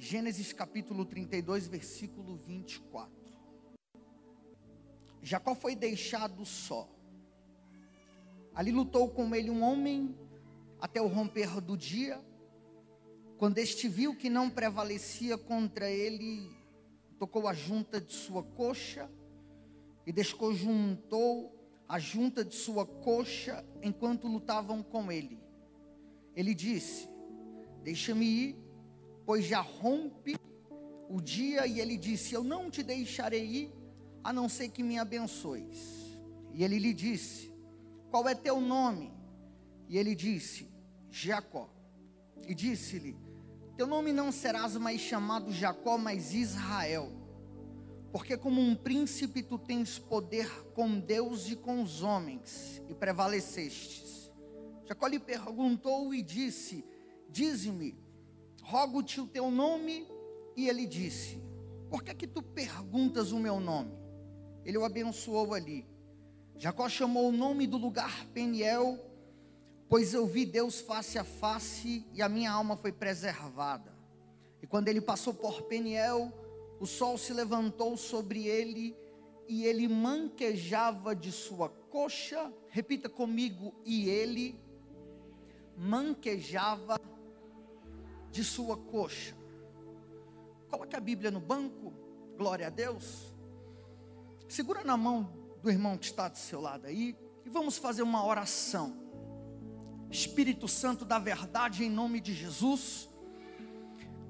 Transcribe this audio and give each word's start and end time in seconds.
Gênesis 0.00 0.52
capítulo 0.52 1.04
32, 1.04 1.66
versículo 1.66 2.36
24. 2.36 3.12
Jacó 5.20 5.56
foi 5.56 5.74
deixado 5.74 6.46
só. 6.46 6.88
Ali 8.54 8.70
lutou 8.70 9.10
com 9.10 9.34
ele 9.34 9.50
um 9.50 9.60
homem 9.60 10.16
até 10.80 11.02
o 11.02 11.08
romper 11.08 11.60
do 11.60 11.76
dia. 11.76 12.24
Quando 13.38 13.58
este 13.58 13.88
viu 13.88 14.14
que 14.14 14.30
não 14.30 14.48
prevalecia 14.48 15.36
contra 15.36 15.90
ele, 15.90 16.48
tocou 17.18 17.48
a 17.48 17.52
junta 17.52 18.00
de 18.00 18.12
sua 18.12 18.44
coxa 18.44 19.10
e 20.06 20.12
desconjuntou 20.12 21.52
a 21.88 21.98
junta 21.98 22.44
de 22.44 22.54
sua 22.54 22.86
coxa 22.86 23.66
enquanto 23.82 24.28
lutavam 24.28 24.80
com 24.80 25.10
ele. 25.10 25.40
Ele 26.36 26.54
disse: 26.54 27.08
Deixa-me 27.82 28.24
ir 28.24 28.67
pois 29.28 29.44
já 29.44 29.60
rompe 29.60 30.40
o 31.06 31.20
dia, 31.20 31.66
e 31.66 31.80
ele 31.80 31.98
disse: 31.98 32.32
Eu 32.32 32.42
não 32.42 32.70
te 32.70 32.82
deixarei 32.82 33.44
ir, 33.44 33.72
a 34.24 34.32
não 34.32 34.48
ser 34.48 34.70
que 34.70 34.82
me 34.82 34.98
abençoes. 34.98 36.18
E 36.54 36.64
ele 36.64 36.78
lhe 36.78 36.94
disse: 36.94 37.52
Qual 38.10 38.26
é 38.26 38.34
teu 38.34 38.58
nome? 38.58 39.12
E 39.86 39.98
ele 39.98 40.14
disse: 40.14 40.66
Jacó. 41.10 41.68
E 42.46 42.54
disse-lhe: 42.54 43.18
Teu 43.76 43.86
nome 43.86 44.14
não 44.14 44.32
serás 44.32 44.78
mais 44.78 44.98
chamado 44.98 45.52
Jacó, 45.52 45.98
mas 45.98 46.32
Israel. 46.32 47.12
Porque 48.10 48.34
como 48.34 48.62
um 48.62 48.74
príncipe 48.74 49.42
tu 49.42 49.58
tens 49.58 49.98
poder 49.98 50.48
com 50.72 50.98
Deus 50.98 51.50
e 51.50 51.54
com 51.54 51.82
os 51.82 52.02
homens, 52.02 52.82
e 52.88 52.94
prevalecestes. 52.94 54.32
Jacó 54.86 55.06
lhe 55.06 55.18
perguntou 55.18 56.14
e 56.14 56.22
disse: 56.22 56.82
Dize-me, 57.28 58.07
rogo-te 58.68 59.18
o 59.18 59.26
teu 59.26 59.50
nome. 59.50 60.06
E 60.54 60.68
ele 60.68 60.86
disse: 60.86 61.42
Por 61.88 62.02
que 62.02 62.14
que 62.14 62.26
tu 62.26 62.42
perguntas 62.42 63.32
o 63.32 63.38
meu 63.38 63.58
nome? 63.58 63.92
Ele 64.64 64.76
o 64.76 64.84
abençoou 64.84 65.54
ali. 65.54 65.86
Jacó 66.56 66.88
chamou 66.88 67.28
o 67.28 67.32
nome 67.32 67.66
do 67.66 67.78
lugar 67.78 68.26
Peniel, 68.34 68.98
pois 69.88 70.12
eu 70.12 70.26
vi 70.26 70.44
Deus 70.44 70.80
face 70.80 71.18
a 71.18 71.24
face 71.24 72.04
e 72.12 72.20
a 72.20 72.28
minha 72.28 72.50
alma 72.50 72.76
foi 72.76 72.92
preservada. 72.92 73.96
E 74.60 74.66
quando 74.66 74.88
ele 74.88 75.00
passou 75.00 75.32
por 75.32 75.62
Peniel, 75.62 76.32
o 76.80 76.86
sol 76.86 77.16
se 77.16 77.32
levantou 77.32 77.96
sobre 77.96 78.46
ele 78.46 78.96
e 79.46 79.64
ele 79.64 79.88
manquejava 79.88 81.14
de 81.14 81.32
sua 81.32 81.68
coxa. 81.68 82.52
Repita 82.68 83.08
comigo, 83.08 83.74
e 83.84 84.10
ele 84.10 84.60
manquejava 85.76 87.00
de 88.30 88.44
sua 88.44 88.76
coxa. 88.76 89.36
Coloque 90.70 90.94
a 90.94 91.00
Bíblia 91.00 91.30
no 91.30 91.40
banco, 91.40 91.92
glória 92.36 92.66
a 92.66 92.70
Deus. 92.70 93.34
Segura 94.48 94.84
na 94.84 94.96
mão 94.96 95.32
do 95.62 95.70
irmão 95.70 95.96
que 95.96 96.06
está 96.06 96.28
do 96.28 96.38
seu 96.38 96.60
lado 96.60 96.86
aí 96.86 97.16
e 97.44 97.50
vamos 97.50 97.78
fazer 97.78 98.02
uma 98.02 98.24
oração. 98.24 98.96
Espírito 100.10 100.66
Santo 100.66 101.04
da 101.04 101.18
verdade, 101.18 101.84
em 101.84 101.90
nome 101.90 102.20
de 102.20 102.32
Jesus, 102.32 103.08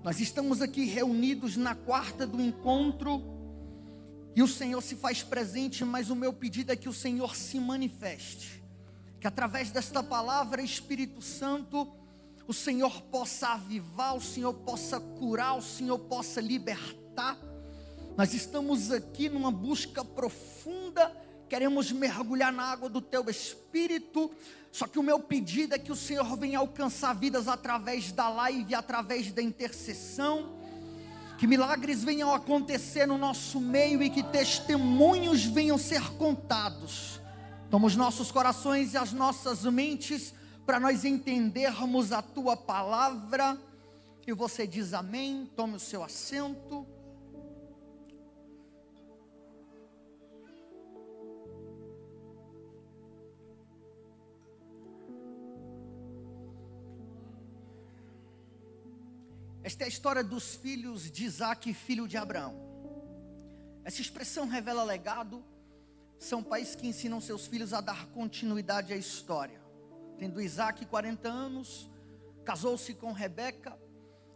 nós 0.02 0.20
estamos 0.20 0.62
aqui 0.62 0.84
reunidos 0.84 1.56
na 1.56 1.74
quarta 1.74 2.26
do 2.26 2.40
encontro 2.40 3.22
e 4.34 4.42
o 4.42 4.48
Senhor 4.48 4.80
se 4.80 4.94
faz 4.94 5.22
presente, 5.22 5.84
mas 5.84 6.10
o 6.10 6.16
meu 6.16 6.32
pedido 6.32 6.70
é 6.70 6.76
que 6.76 6.88
o 6.88 6.92
Senhor 6.92 7.34
se 7.34 7.58
manifeste, 7.58 8.62
que 9.20 9.26
através 9.26 9.70
desta 9.70 10.02
palavra, 10.02 10.62
Espírito 10.62 11.20
Santo, 11.20 11.92
o 12.48 12.54
Senhor 12.54 13.02
possa 13.02 13.48
avivar, 13.48 14.16
o 14.16 14.22
Senhor 14.22 14.54
possa 14.54 14.98
curar, 14.98 15.58
o 15.58 15.60
Senhor 15.60 15.98
possa 15.98 16.40
libertar. 16.40 17.38
Nós 18.16 18.32
estamos 18.32 18.90
aqui 18.90 19.28
numa 19.28 19.50
busca 19.50 20.02
profunda, 20.02 21.14
queremos 21.46 21.92
mergulhar 21.92 22.50
na 22.50 22.62
água 22.62 22.88
do 22.88 23.02
teu 23.02 23.28
espírito. 23.28 24.30
Só 24.72 24.86
que 24.86 24.98
o 24.98 25.02
meu 25.02 25.20
pedido 25.20 25.74
é 25.74 25.78
que 25.78 25.92
o 25.92 25.96
Senhor 25.96 26.24
venha 26.38 26.58
alcançar 26.58 27.14
vidas 27.14 27.48
através 27.48 28.12
da 28.12 28.30
live, 28.30 28.74
através 28.74 29.30
da 29.30 29.42
intercessão. 29.42 30.56
Que 31.36 31.46
milagres 31.46 32.02
venham 32.02 32.34
acontecer 32.34 33.04
no 33.04 33.18
nosso 33.18 33.60
meio 33.60 34.02
e 34.02 34.08
que 34.08 34.22
testemunhos 34.22 35.44
venham 35.44 35.76
ser 35.76 36.02
contados. 36.14 37.20
Toma 37.70 37.86
os 37.86 37.94
nossos 37.94 38.32
corações 38.32 38.94
e 38.94 38.96
as 38.96 39.12
nossas 39.12 39.64
mentes 39.64 40.32
para 40.68 40.78
nós 40.78 41.02
entendermos 41.02 42.12
a 42.12 42.20
tua 42.20 42.54
palavra. 42.54 43.58
E 44.26 44.34
você 44.34 44.66
diz 44.66 44.92
amém, 44.92 45.50
tome 45.56 45.76
o 45.76 45.80
seu 45.80 46.04
assento. 46.04 46.86
Esta 59.62 59.84
é 59.84 59.86
a 59.86 59.88
história 59.88 60.22
dos 60.22 60.54
filhos 60.56 61.10
de 61.10 61.24
Isaac, 61.24 61.72
filho 61.72 62.06
de 62.06 62.18
Abraão. 62.18 62.54
Essa 63.84 64.02
expressão 64.02 64.46
revela 64.46 64.84
legado. 64.84 65.42
São 66.18 66.42
pais 66.42 66.74
que 66.74 66.86
ensinam 66.86 67.22
seus 67.22 67.46
filhos 67.46 67.72
a 67.72 67.80
dar 67.80 68.04
continuidade 68.08 68.92
à 68.92 68.96
história 68.98 69.66
tendo 70.18 70.40
Isaac 70.40 70.84
40 70.86 71.28
anos, 71.28 71.88
casou-se 72.44 72.92
com 72.94 73.12
Rebeca. 73.12 73.78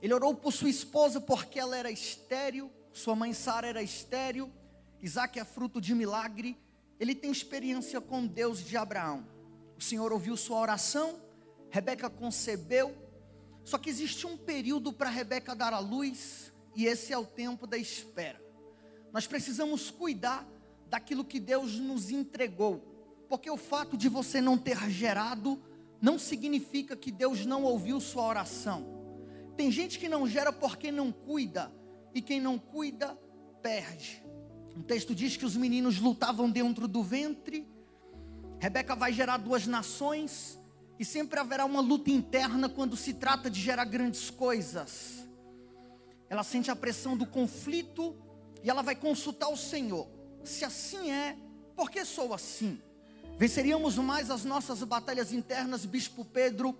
Ele 0.00 0.14
orou 0.14 0.34
por 0.34 0.52
sua 0.52 0.70
esposa 0.70 1.20
porque 1.20 1.58
ela 1.58 1.76
era 1.76 1.90
estéril, 1.90 2.70
sua 2.92 3.16
mãe 3.16 3.32
Sara 3.32 3.66
era 3.66 3.82
estéril. 3.82 4.50
Isaac 5.00 5.38
é 5.38 5.44
fruto 5.44 5.80
de 5.80 5.94
milagre. 5.94 6.56
Ele 7.00 7.14
tem 7.14 7.30
experiência 7.30 8.00
com 8.00 8.26
Deus 8.26 8.64
de 8.64 8.76
Abraão. 8.76 9.26
O 9.76 9.82
Senhor 9.82 10.12
ouviu 10.12 10.36
sua 10.36 10.60
oração, 10.60 11.20
Rebeca 11.70 12.08
concebeu. 12.08 12.94
Só 13.64 13.78
que 13.78 13.90
existe 13.90 14.26
um 14.26 14.36
período 14.36 14.92
para 14.92 15.10
Rebeca 15.10 15.54
dar 15.54 15.72
à 15.72 15.78
luz, 15.78 16.52
e 16.76 16.86
esse 16.86 17.12
é 17.12 17.18
o 17.18 17.24
tempo 17.24 17.66
da 17.66 17.76
espera. 17.76 18.40
Nós 19.12 19.26
precisamos 19.26 19.90
cuidar 19.90 20.46
daquilo 20.88 21.24
que 21.24 21.40
Deus 21.40 21.74
nos 21.78 22.10
entregou, 22.10 23.24
porque 23.28 23.50
o 23.50 23.56
fato 23.56 23.96
de 23.96 24.08
você 24.08 24.40
não 24.40 24.58
ter 24.58 24.78
gerado 24.90 25.60
não 26.02 26.18
significa 26.18 26.96
que 26.96 27.12
Deus 27.12 27.46
não 27.46 27.62
ouviu 27.62 28.00
sua 28.00 28.24
oração. 28.24 28.84
Tem 29.56 29.70
gente 29.70 30.00
que 30.00 30.08
não 30.08 30.26
gera 30.26 30.52
porque 30.52 30.90
não 30.90 31.12
cuida, 31.12 31.72
e 32.12 32.20
quem 32.20 32.40
não 32.40 32.58
cuida, 32.58 33.16
perde. 33.62 34.20
O 34.76 34.82
texto 34.82 35.14
diz 35.14 35.36
que 35.36 35.46
os 35.46 35.56
meninos 35.56 36.00
lutavam 36.00 36.50
dentro 36.50 36.88
do 36.88 37.04
ventre. 37.04 37.68
Rebeca 38.58 38.96
vai 38.96 39.12
gerar 39.12 39.36
duas 39.36 39.64
nações, 39.64 40.58
e 40.98 41.04
sempre 41.04 41.38
haverá 41.38 41.64
uma 41.64 41.80
luta 41.80 42.10
interna 42.10 42.68
quando 42.68 42.96
se 42.96 43.14
trata 43.14 43.48
de 43.48 43.60
gerar 43.60 43.84
grandes 43.84 44.28
coisas. 44.28 45.28
Ela 46.28 46.42
sente 46.42 46.68
a 46.68 46.76
pressão 46.76 47.16
do 47.16 47.26
conflito 47.26 48.16
e 48.64 48.68
ela 48.68 48.82
vai 48.82 48.96
consultar 48.96 49.50
o 49.50 49.56
Senhor. 49.56 50.08
Se 50.42 50.64
assim 50.64 51.12
é, 51.12 51.36
por 51.76 51.90
que 51.90 52.04
sou 52.04 52.34
assim? 52.34 52.80
Venceríamos 53.38 53.96
mais 53.96 54.30
as 54.30 54.44
nossas 54.44 54.82
batalhas 54.82 55.32
internas, 55.32 55.84
Bispo 55.84 56.24
Pedro, 56.24 56.76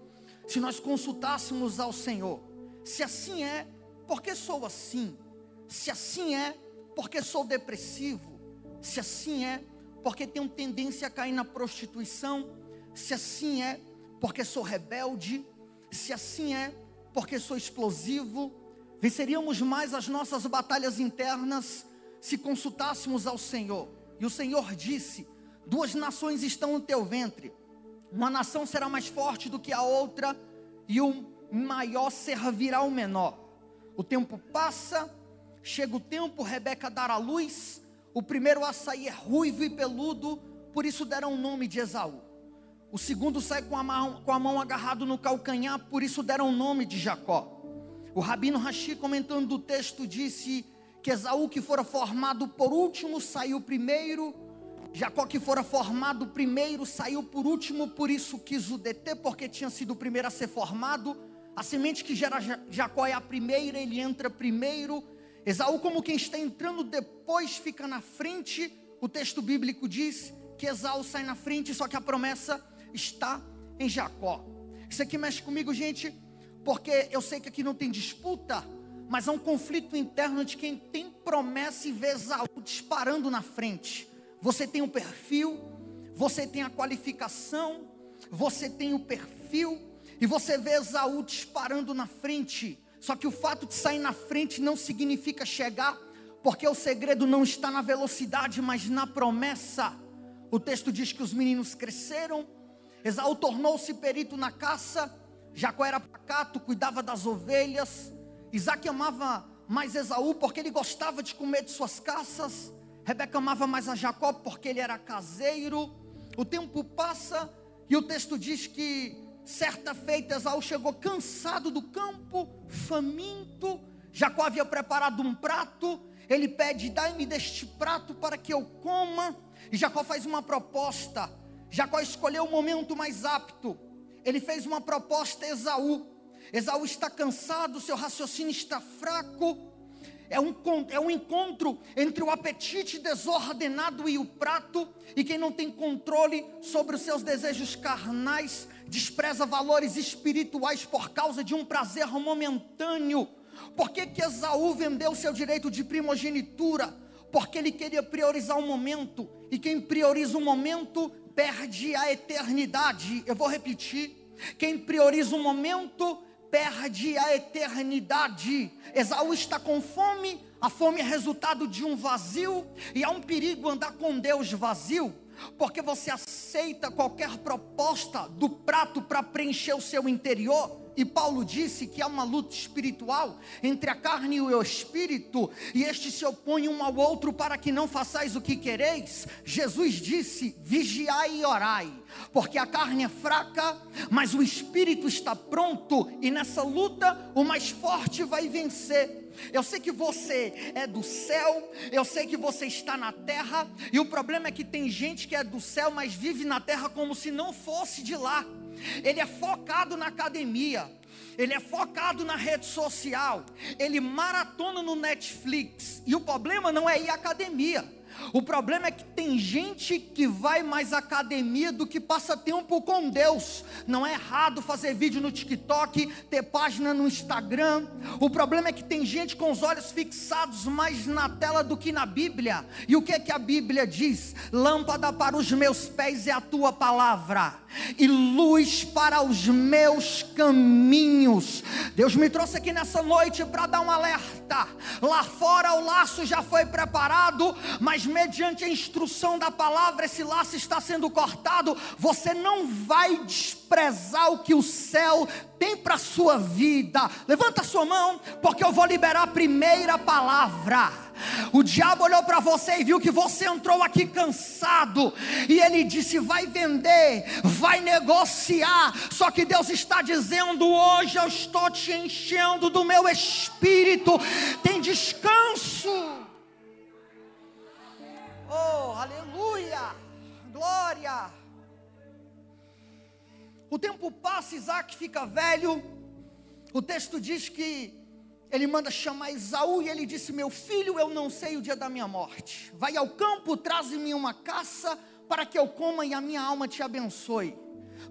se 0.47 0.61
nós 0.61 0.79
consultássemos 0.79 1.81
ao 1.81 1.93
Senhor. 1.93 2.41
Se 2.85 3.03
assim 3.03 3.45
é, 3.45 3.67
por 4.07 4.23
que 4.23 4.35
sou 4.35 4.65
assim? 4.67 5.17
Se 5.69 5.91
assim 5.91 6.35
é, 6.35 6.57
porque 6.95 7.23
sou 7.23 7.45
depressivo? 7.45 8.41
Se 8.81 9.01
assim 9.01 9.45
é, 9.45 9.63
porque 10.03 10.27
tenho 10.27 10.49
tendência 10.49 11.07
a 11.07 11.11
cair 11.11 11.33
na 11.33 11.45
prostituição? 11.45 12.51
Se 12.95 13.15
assim 13.15 13.63
é, 13.63 13.81
porque 14.21 14.45
sou 14.45 14.63
rebelde? 14.63 15.45
Se 15.91 16.13
assim 16.13 16.55
é, 16.55 16.75
porque 17.13 17.39
sou 17.39 17.57
explosivo? 17.57 18.53
Venceríamos 19.01 19.61
mais 19.61 19.95
as 19.95 20.07
nossas 20.09 20.47
batalhas 20.47 21.01
internas 21.01 21.87
se 22.21 22.39
consultássemos 22.39 23.27
ao 23.27 23.37
Senhor. 23.37 23.89
E 24.21 24.25
o 24.27 24.31
Senhor 24.31 24.75
disse: 24.77 25.27
Duas 25.67 25.95
nações 25.95 26.43
estão 26.43 26.75
no 26.75 26.81
teu 26.81 27.05
ventre. 27.05 27.53
Uma 28.11 28.29
nação 28.29 28.67
será 28.67 28.89
mais 28.89 29.07
forte 29.07 29.49
do 29.49 29.59
que 29.59 29.73
a 29.73 29.83
outra, 29.83 30.37
e 30.89 31.01
o 31.01 31.25
maior 31.51 32.11
servirá 32.11 32.79
ao 32.79 32.91
menor. 32.91 33.39
O 33.97 34.03
tempo 34.03 34.39
passa, 34.53 35.11
chega 35.63 35.97
o 35.97 36.01
tempo, 36.01 36.43
Rebeca 36.43 36.91
dará 36.91 37.17
luz. 37.17 37.83
O 38.15 38.23
primeiro 38.23 38.65
a 38.65 38.73
sair 38.73 39.09
é 39.09 39.11
ruivo 39.11 39.65
e 39.65 39.71
peludo, 39.71 40.37
por 40.73 40.85
isso 40.85 41.05
deram 41.05 41.33
o 41.33 41.39
nome 41.39 41.67
de 41.67 41.79
Esaú. 41.79 42.21
O 42.91 42.99
segundo 42.99 43.41
sai 43.41 43.63
com 43.63 43.77
a 43.77 43.83
mão, 43.83 44.23
com 44.23 44.33
a 44.33 44.39
mão 44.39 44.61
agarrado 44.61 45.07
no 45.07 45.17
calcanhar, 45.17 45.79
por 45.79 46.03
isso 46.03 46.23
deram 46.23 46.51
o 46.51 46.53
nome 46.53 46.85
de 46.85 46.99
Jacó. 46.99 47.63
O 48.15 48.21
rabino 48.21 48.59
Rashi, 48.59 48.95
comentando 48.95 49.53
o 49.53 49.59
texto, 49.59 50.07
disse 50.07 50.67
que 51.03 51.11
Esaú, 51.11 51.49
que 51.49 51.63
fora 51.63 51.83
formado 51.83 52.47
por 52.47 52.71
último, 52.71 53.19
saiu 53.19 53.59
primeiro 53.61 54.35
Jacó, 54.95 55.27
que 55.27 55.41
fora 55.41 55.63
formado 55.63 56.27
primeiro, 56.27 56.85
saiu 56.85 57.23
por 57.23 57.47
último, 57.47 57.89
por 57.89 58.11
isso 58.11 58.39
quis 58.39 58.71
o 58.71 58.77
deter, 58.77 59.17
porque 59.17 59.49
tinha 59.49 59.71
sido 59.71 59.93
o 59.93 59.97
primeiro 59.97 60.29
a 60.29 60.31
ser 60.31 60.49
formado. 60.49 61.17
A 61.57 61.63
semente 61.63 62.05
que 62.05 62.15
gera 62.15 62.39
Jacó 62.69 63.07
é 63.07 63.13
a 63.13 63.21
primeira, 63.21 63.79
ele 63.79 63.99
entra 63.99 64.29
primeiro. 64.29 65.03
Esaú, 65.47 65.79
como 65.79 66.03
quem 66.03 66.17
está 66.17 66.39
entrando 66.39 66.85
depois, 66.85 67.57
fica 67.57 67.89
na 67.89 68.01
frente. 68.01 68.73
O 69.01 69.09
texto 69.09 69.41
bíblico 69.41 69.89
diz 69.89 70.33
que 70.59 70.67
Esaú 70.67 71.03
sai 71.03 71.25
na 71.25 71.35
frente, 71.35 71.75
só 71.75 71.89
que 71.89 71.97
a 71.97 72.01
promessa 72.01 72.63
está 72.93 73.41
em 73.81 73.89
Jacó. 73.89 74.45
Isso 74.89 75.03
aqui 75.03 75.17
mexe 75.17 75.43
comigo, 75.43 75.73
gente, 75.73 76.15
porque 76.63 77.09
eu 77.11 77.23
sei 77.23 77.41
que 77.41 77.49
aqui 77.49 77.63
não 77.63 77.75
tem 77.75 77.91
disputa, 77.91 78.63
mas 79.09 79.27
há 79.27 79.33
um 79.33 79.39
conflito 79.39 79.97
interno 79.97 80.45
de 80.45 80.57
quem 80.57 80.77
tem 80.77 81.11
promessa 81.11 81.89
e 81.89 81.93
vê 81.93 82.09
Esaú 82.09 82.47
disparando 82.63 83.31
na 83.31 83.41
frente. 83.41 84.12
Você 84.43 84.67
tem 84.67 84.83
o 84.83 84.87
um 84.87 84.89
perfil, 84.89 85.57
você 86.17 86.45
tem 86.49 86.63
a 86.63 86.69
qualificação, 86.69 87.89
você 88.29 88.69
tem 88.69 88.93
o 88.93 88.99
perfil, 88.99 89.81
e 90.21 90.27
você 90.27 90.59
vê 90.59 90.73
Esaú 90.73 91.23
disparando 91.23 91.95
na 91.95 92.09
frente. 92.09 92.77
Só 93.01 93.15
que 93.15 93.27
o 93.27 93.31
fato 93.31 93.67
de 93.67 93.75
sair 93.75 94.01
na 94.01 94.13
frente 94.13 94.61
não 94.61 94.77
significa 94.77 95.47
chegar, 95.47 95.97
porque 96.43 96.67
o 96.67 96.75
segredo 96.75 97.25
não 97.25 97.45
está 97.45 97.71
na 97.71 97.83
velocidade, 97.83 98.61
mas 98.61 98.89
na 98.89 99.07
promessa. 99.07 99.97
O 100.51 100.59
texto 100.59 100.93
diz 100.93 101.13
que 101.13 101.23
os 101.23 101.33
meninos 101.33 101.77
cresceram, 101.77 102.45
Esaú 103.05 103.37
tornou-se 103.37 103.95
perito 103.95 104.37
na 104.37 104.51
caça, 104.51 105.13
Jacó 105.55 105.85
era 105.85 106.01
pacato, 106.01 106.59
cuidava 106.59 107.01
das 107.01 107.27
ovelhas, 107.27 108.13
Isaac 108.53 108.89
amava 108.89 109.47
mais 109.69 109.95
Esaú 109.95 110.35
porque 110.35 110.59
ele 110.59 110.71
gostava 110.71 111.23
de 111.23 111.33
comer 111.33 111.63
de 111.63 111.71
suas 111.71 112.01
caças, 112.01 112.73
Rebeca 113.05 113.39
amava 113.39 113.67
mais 113.67 113.89
a 113.89 113.95
Jacó 113.95 114.33
porque 114.33 114.69
ele 114.69 114.81
era 114.81 114.99
caseiro. 114.99 115.91
O 116.37 116.45
tempo 116.45 116.85
passa 116.85 117.53
e 117.89 117.97
o 117.97 118.03
texto 118.03 118.39
diz 118.39 118.67
que 118.67 119.17
certa 119.45 119.95
feita 119.95 120.37
Esaú 120.37 120.63
chegou 120.63 120.95
cansado 120.95 121.71
do 121.71 121.83
campo, 121.83 122.49
faminto. 122.69 123.81
Jacó 124.13 124.45
havia 124.45 124.65
preparado 124.65 125.23
um 125.23 125.35
prato. 125.35 126.01
Ele 126.29 126.49
pede: 126.49 126.91
dai-me 126.91 127.27
deste 127.27 127.67
prato 127.67 128.15
para 128.15 128.39
que 128.39 128.53
eu 128.53 128.65
coma. 128.83 129.37
E 129.71 129.77
Jacó 129.77 130.05
faz 130.05 130.25
uma 130.25 130.43
proposta. 130.43 131.31
Jacó 131.71 132.01
escolheu 132.01 132.45
o 132.45 132.51
momento 132.51 132.95
mais 132.95 133.25
apto. 133.25 133.79
Ele 134.25 134.41
fez 134.41 134.67
uma 134.67 134.81
proposta 134.81 135.45
a 135.45 135.49
Esaú. 135.49 136.07
Esaú 136.53 136.85
está 136.85 137.09
cansado, 137.09 137.81
seu 137.81 137.97
raciocínio 137.97 138.51
está 138.51 138.81
fraco. 138.81 139.72
É 140.33 140.41
um, 140.41 140.55
é 140.89 140.99
um 140.99 141.11
encontro 141.11 141.79
entre 141.95 142.25
o 142.25 142.31
apetite 142.31 142.99
desordenado 142.99 144.09
e 144.09 144.17
o 144.17 144.25
prato. 144.25 144.89
E 145.15 145.23
quem 145.23 145.37
não 145.37 145.53
tem 145.53 145.71
controle 145.71 146.43
sobre 146.63 146.97
os 146.97 147.03
seus 147.03 147.23
desejos 147.23 147.77
carnais, 147.77 148.67
despreza 148.89 149.45
valores 149.45 149.95
espirituais 149.95 150.87
por 150.87 151.11
causa 151.11 151.45
de 151.45 151.55
um 151.55 151.67
prazer 151.67 152.07
momentâneo. 152.07 153.29
Por 153.77 153.91
que, 153.91 154.07
que 154.07 154.25
Esaú 154.25 154.73
vendeu 154.75 155.15
seu 155.15 155.35
direito 155.35 155.71
de 155.71 155.85
primogenitura? 155.85 156.89
Porque 157.31 157.59
ele 157.59 157.71
queria 157.71 158.03
priorizar 158.03 158.59
o 158.59 158.67
momento. 158.67 159.29
E 159.51 159.59
quem 159.59 159.83
prioriza 159.83 160.39
o 160.39 160.41
momento 160.41 161.11
perde 161.35 161.95
a 161.95 162.11
eternidade. 162.11 163.23
Eu 163.27 163.37
vou 163.37 163.49
repetir: 163.49 164.17
quem 164.57 164.79
prioriza 164.79 165.37
o 165.37 165.43
momento 165.43 166.23
perde 166.53 167.17
a 167.17 167.35
eternidade. 167.35 168.71
Esaú 168.95 169.33
está 169.33 169.59
com 169.59 169.81
fome, 169.81 170.39
a 170.61 170.69
fome 170.69 171.01
é 171.01 171.03
resultado 171.03 171.67
de 171.67 171.83
um 171.83 171.97
vazio, 171.97 172.67
e 172.95 173.03
há 173.03 173.09
um 173.09 173.23
perigo 173.23 173.71
andar 173.71 173.93
com 173.93 174.19
Deus 174.19 174.53
vazio, 174.53 175.15
porque 175.57 175.81
você 175.81 176.11
aceita 176.11 176.91
qualquer 176.91 177.39
proposta 177.39 178.29
do 178.29 178.51
prato 178.51 179.01
para 179.01 179.23
preencher 179.23 179.73
o 179.73 179.81
seu 179.81 180.07
interior. 180.07 180.82
E 180.97 181.05
Paulo 181.05 181.45
disse 181.45 181.87
que 181.87 182.03
há 182.03 182.07
uma 182.07 182.25
luta 182.25 182.55
espiritual 182.55 183.39
entre 183.63 183.91
a 183.91 183.95
carne 183.95 184.37
e 184.37 184.41
o 184.41 184.63
espírito, 184.63 185.51
e 185.75 185.85
estes 185.85 186.15
se 186.15 186.25
opõem 186.25 186.69
um 186.69 186.83
ao 186.83 186.95
outro 186.97 187.33
para 187.33 187.57
que 187.57 187.73
não 187.73 187.89
façais 187.89 188.37
o 188.37 188.41
que 188.41 188.57
quereis. 188.57 189.27
Jesus 189.45 189.95
disse: 189.95 190.55
vigiai 190.61 191.41
e 191.41 191.45
orai, 191.45 191.93
porque 192.33 192.59
a 192.59 192.67
carne 192.67 193.05
é 193.05 193.09
fraca, 193.09 193.77
mas 194.11 194.35
o 194.35 194.43
espírito 194.43 195.09
está 195.09 195.35
pronto, 195.35 196.11
e 196.21 196.31
nessa 196.31 196.63
luta 196.63 197.33
o 197.35 197.43
mais 197.43 197.71
forte 197.71 198.23
vai 198.23 198.49
vencer. 198.49 199.21
Eu 199.51 199.63
sei 199.63 199.81
que 199.81 199.91
você 199.91 200.73
é 200.75 200.87
do 200.87 201.03
céu, 201.03 201.73
eu 201.91 202.05
sei 202.05 202.27
que 202.27 202.37
você 202.37 202.67
está 202.67 202.99
na 202.99 203.13
terra, 203.13 203.67
e 203.91 203.99
o 203.99 204.05
problema 204.05 204.49
é 204.49 204.53
que 204.53 204.65
tem 204.65 204.91
gente 204.91 205.27
que 205.27 205.35
é 205.35 205.43
do 205.43 205.61
céu, 205.61 205.91
mas 205.91 206.13
vive 206.13 206.45
na 206.45 206.61
terra 206.61 206.91
como 206.91 207.15
se 207.15 207.31
não 207.31 207.51
fosse 207.51 208.03
de 208.03 208.15
lá 208.15 208.45
ele 209.03 209.21
é 209.21 209.27
focado 209.27 209.97
na 209.97 210.07
academia, 210.07 210.91
ele 211.37 211.55
é 211.55 211.61
focado 211.61 212.25
na 212.25 212.37
rede 212.37 212.67
social, 212.67 213.45
ele 213.79 214.01
maratona 214.01 214.83
no 214.83 214.95
Netflix. 214.95 216.03
E 216.07 216.15
o 216.15 216.21
problema 216.21 216.71
não 216.71 216.89
é 216.89 217.01
ir 217.01 217.11
à 217.11 217.15
academia. 217.15 217.85
O 218.33 218.43
problema 218.43 218.87
é 218.87 218.91
que 218.91 219.05
tem 219.05 219.39
gente 219.39 219.99
que 219.99 220.27
vai 220.27 220.63
mais 220.63 220.93
academia 220.93 221.73
do 221.73 221.87
que 221.87 222.01
passa 222.01 222.37
tempo 222.37 222.81
com 222.83 223.09
Deus. 223.09 223.65
Não 223.87 224.07
é 224.07 224.13
errado 224.13 224.63
fazer 224.63 224.95
vídeo 224.95 225.21
no 225.21 225.31
TikTok, 225.33 226.07
ter 226.31 226.43
página 226.43 226.95
no 226.95 227.07
Instagram. 227.07 227.87
O 228.21 228.31
problema 228.31 228.69
é 228.69 228.73
que 228.73 228.85
tem 228.85 229.05
gente 229.05 229.37
com 229.37 229.51
os 229.51 229.63
olhos 229.63 229.93
fixados 229.93 230.65
mais 230.65 231.07
na 231.07 231.29
tela 231.29 231.63
do 231.63 231.77
que 231.77 231.93
na 231.93 232.07
Bíblia. 232.07 232.65
E 232.89 232.97
o 232.97 233.03
que 233.03 233.13
é 233.13 233.19
que 233.19 233.33
a 233.33 233.39
Bíblia 233.39 233.87
diz? 233.87 234.35
Lâmpada 234.53 235.13
para 235.13 235.37
os 235.37 235.51
meus 235.53 235.89
pés 235.89 236.27
é 236.27 236.33
a 236.33 236.41
tua 236.41 236.73
palavra 236.73 237.63
e 237.99 238.07
luz 238.07 238.85
para 238.85 239.23
os 239.23 239.47
meus 239.47 240.23
caminhos. 240.23 241.63
Deus 241.95 242.15
me 242.15 242.29
trouxe 242.29 242.57
aqui 242.57 242.73
nessa 242.73 243.03
noite 243.03 243.45
para 243.45 243.67
dar 243.67 243.81
um 243.81 243.91
alerta. 243.91 244.69
Lá 245.01 245.25
fora 245.25 245.75
o 245.75 245.85
laço 245.85 246.25
já 246.27 246.43
foi 246.43 246.67
preparado, 246.67 247.55
mas 247.81 248.02
mediante 248.09 248.65
a 248.65 248.69
instrução 248.69 249.39
da 249.39 249.51
palavra, 249.51 250.05
esse 250.05 250.23
laço 250.23 250.57
está 250.57 250.81
sendo 250.81 251.11
cortado. 251.11 251.77
Você 251.99 252.35
não 252.35 252.67
vai 252.67 253.25
desprezar 253.25 254.33
o 254.33 254.39
que 254.39 254.55
o 254.55 254.63
céu 254.63 255.29
tem 255.59 255.77
para 255.77 255.95
a 255.95 255.99
sua 255.99 256.39
vida. 256.39 257.11
Levanta 257.29 257.63
a 257.63 257.65
sua 257.65 257.85
mão, 257.85 258.21
porque 258.41 258.65
eu 258.65 258.73
vou 258.73 258.85
liberar 258.85 259.23
a 259.23 259.27
primeira 259.27 259.97
palavra. 259.99 260.93
O 261.53 261.63
diabo 261.63 262.05
olhou 262.05 262.23
para 262.25 262.41
você 262.41 262.81
e 262.81 262.85
viu 262.85 262.99
que 262.99 263.11
você 263.11 263.47
entrou 263.47 263.83
aqui 263.83 264.07
cansado, 264.07 265.13
e 265.49 265.61
ele 265.61 265.85
disse: 265.85 266.19
vai 266.19 266.47
vender, 266.47 267.25
vai 267.45 267.81
negociar. 267.81 268.93
Só 269.11 269.31
que 269.31 269.45
Deus 269.45 269.69
está 269.69 270.03
dizendo: 270.03 270.67
hoje 270.67 271.17
eu 271.19 271.27
estou 271.27 271.71
te 271.71 271.93
enchendo 271.93 272.71
do 272.71 272.85
meu 272.85 273.09
espírito, 273.09 274.19
tem 274.63 274.81
descanso. 274.81 276.12
Aleluia! 279.03 279.97
Glória! 280.53 281.29
O 283.69 283.77
tempo 283.77 284.13
passa, 284.13 284.55
Isaac 284.55 284.95
fica 284.95 285.27
velho. 285.27 285.83
O 286.73 286.81
texto 286.81 287.21
diz 287.21 287.49
que 287.49 287.99
ele 288.49 288.69
manda 288.69 288.93
chamar 288.93 289.33
Esaú 289.33 289.83
e 289.83 289.89
ele 289.89 290.07
disse: 290.07 290.33
Meu 290.33 290.49
filho, 290.49 291.01
eu 291.01 291.09
não 291.09 291.29
sei 291.29 291.57
o 291.57 291.61
dia 291.61 291.75
da 291.75 291.89
minha 291.89 292.07
morte. 292.07 292.73
Vai 292.77 292.97
ao 292.97 293.09
campo, 293.09 293.57
traze-me 293.57 294.15
uma 294.15 294.33
caça 294.33 294.97
para 295.29 295.45
que 295.45 295.59
eu 295.59 295.67
coma 295.67 296.07
e 296.07 296.15
a 296.15 296.21
minha 296.21 296.41
alma 296.41 296.69
te 296.69 296.81
abençoe. 296.81 297.59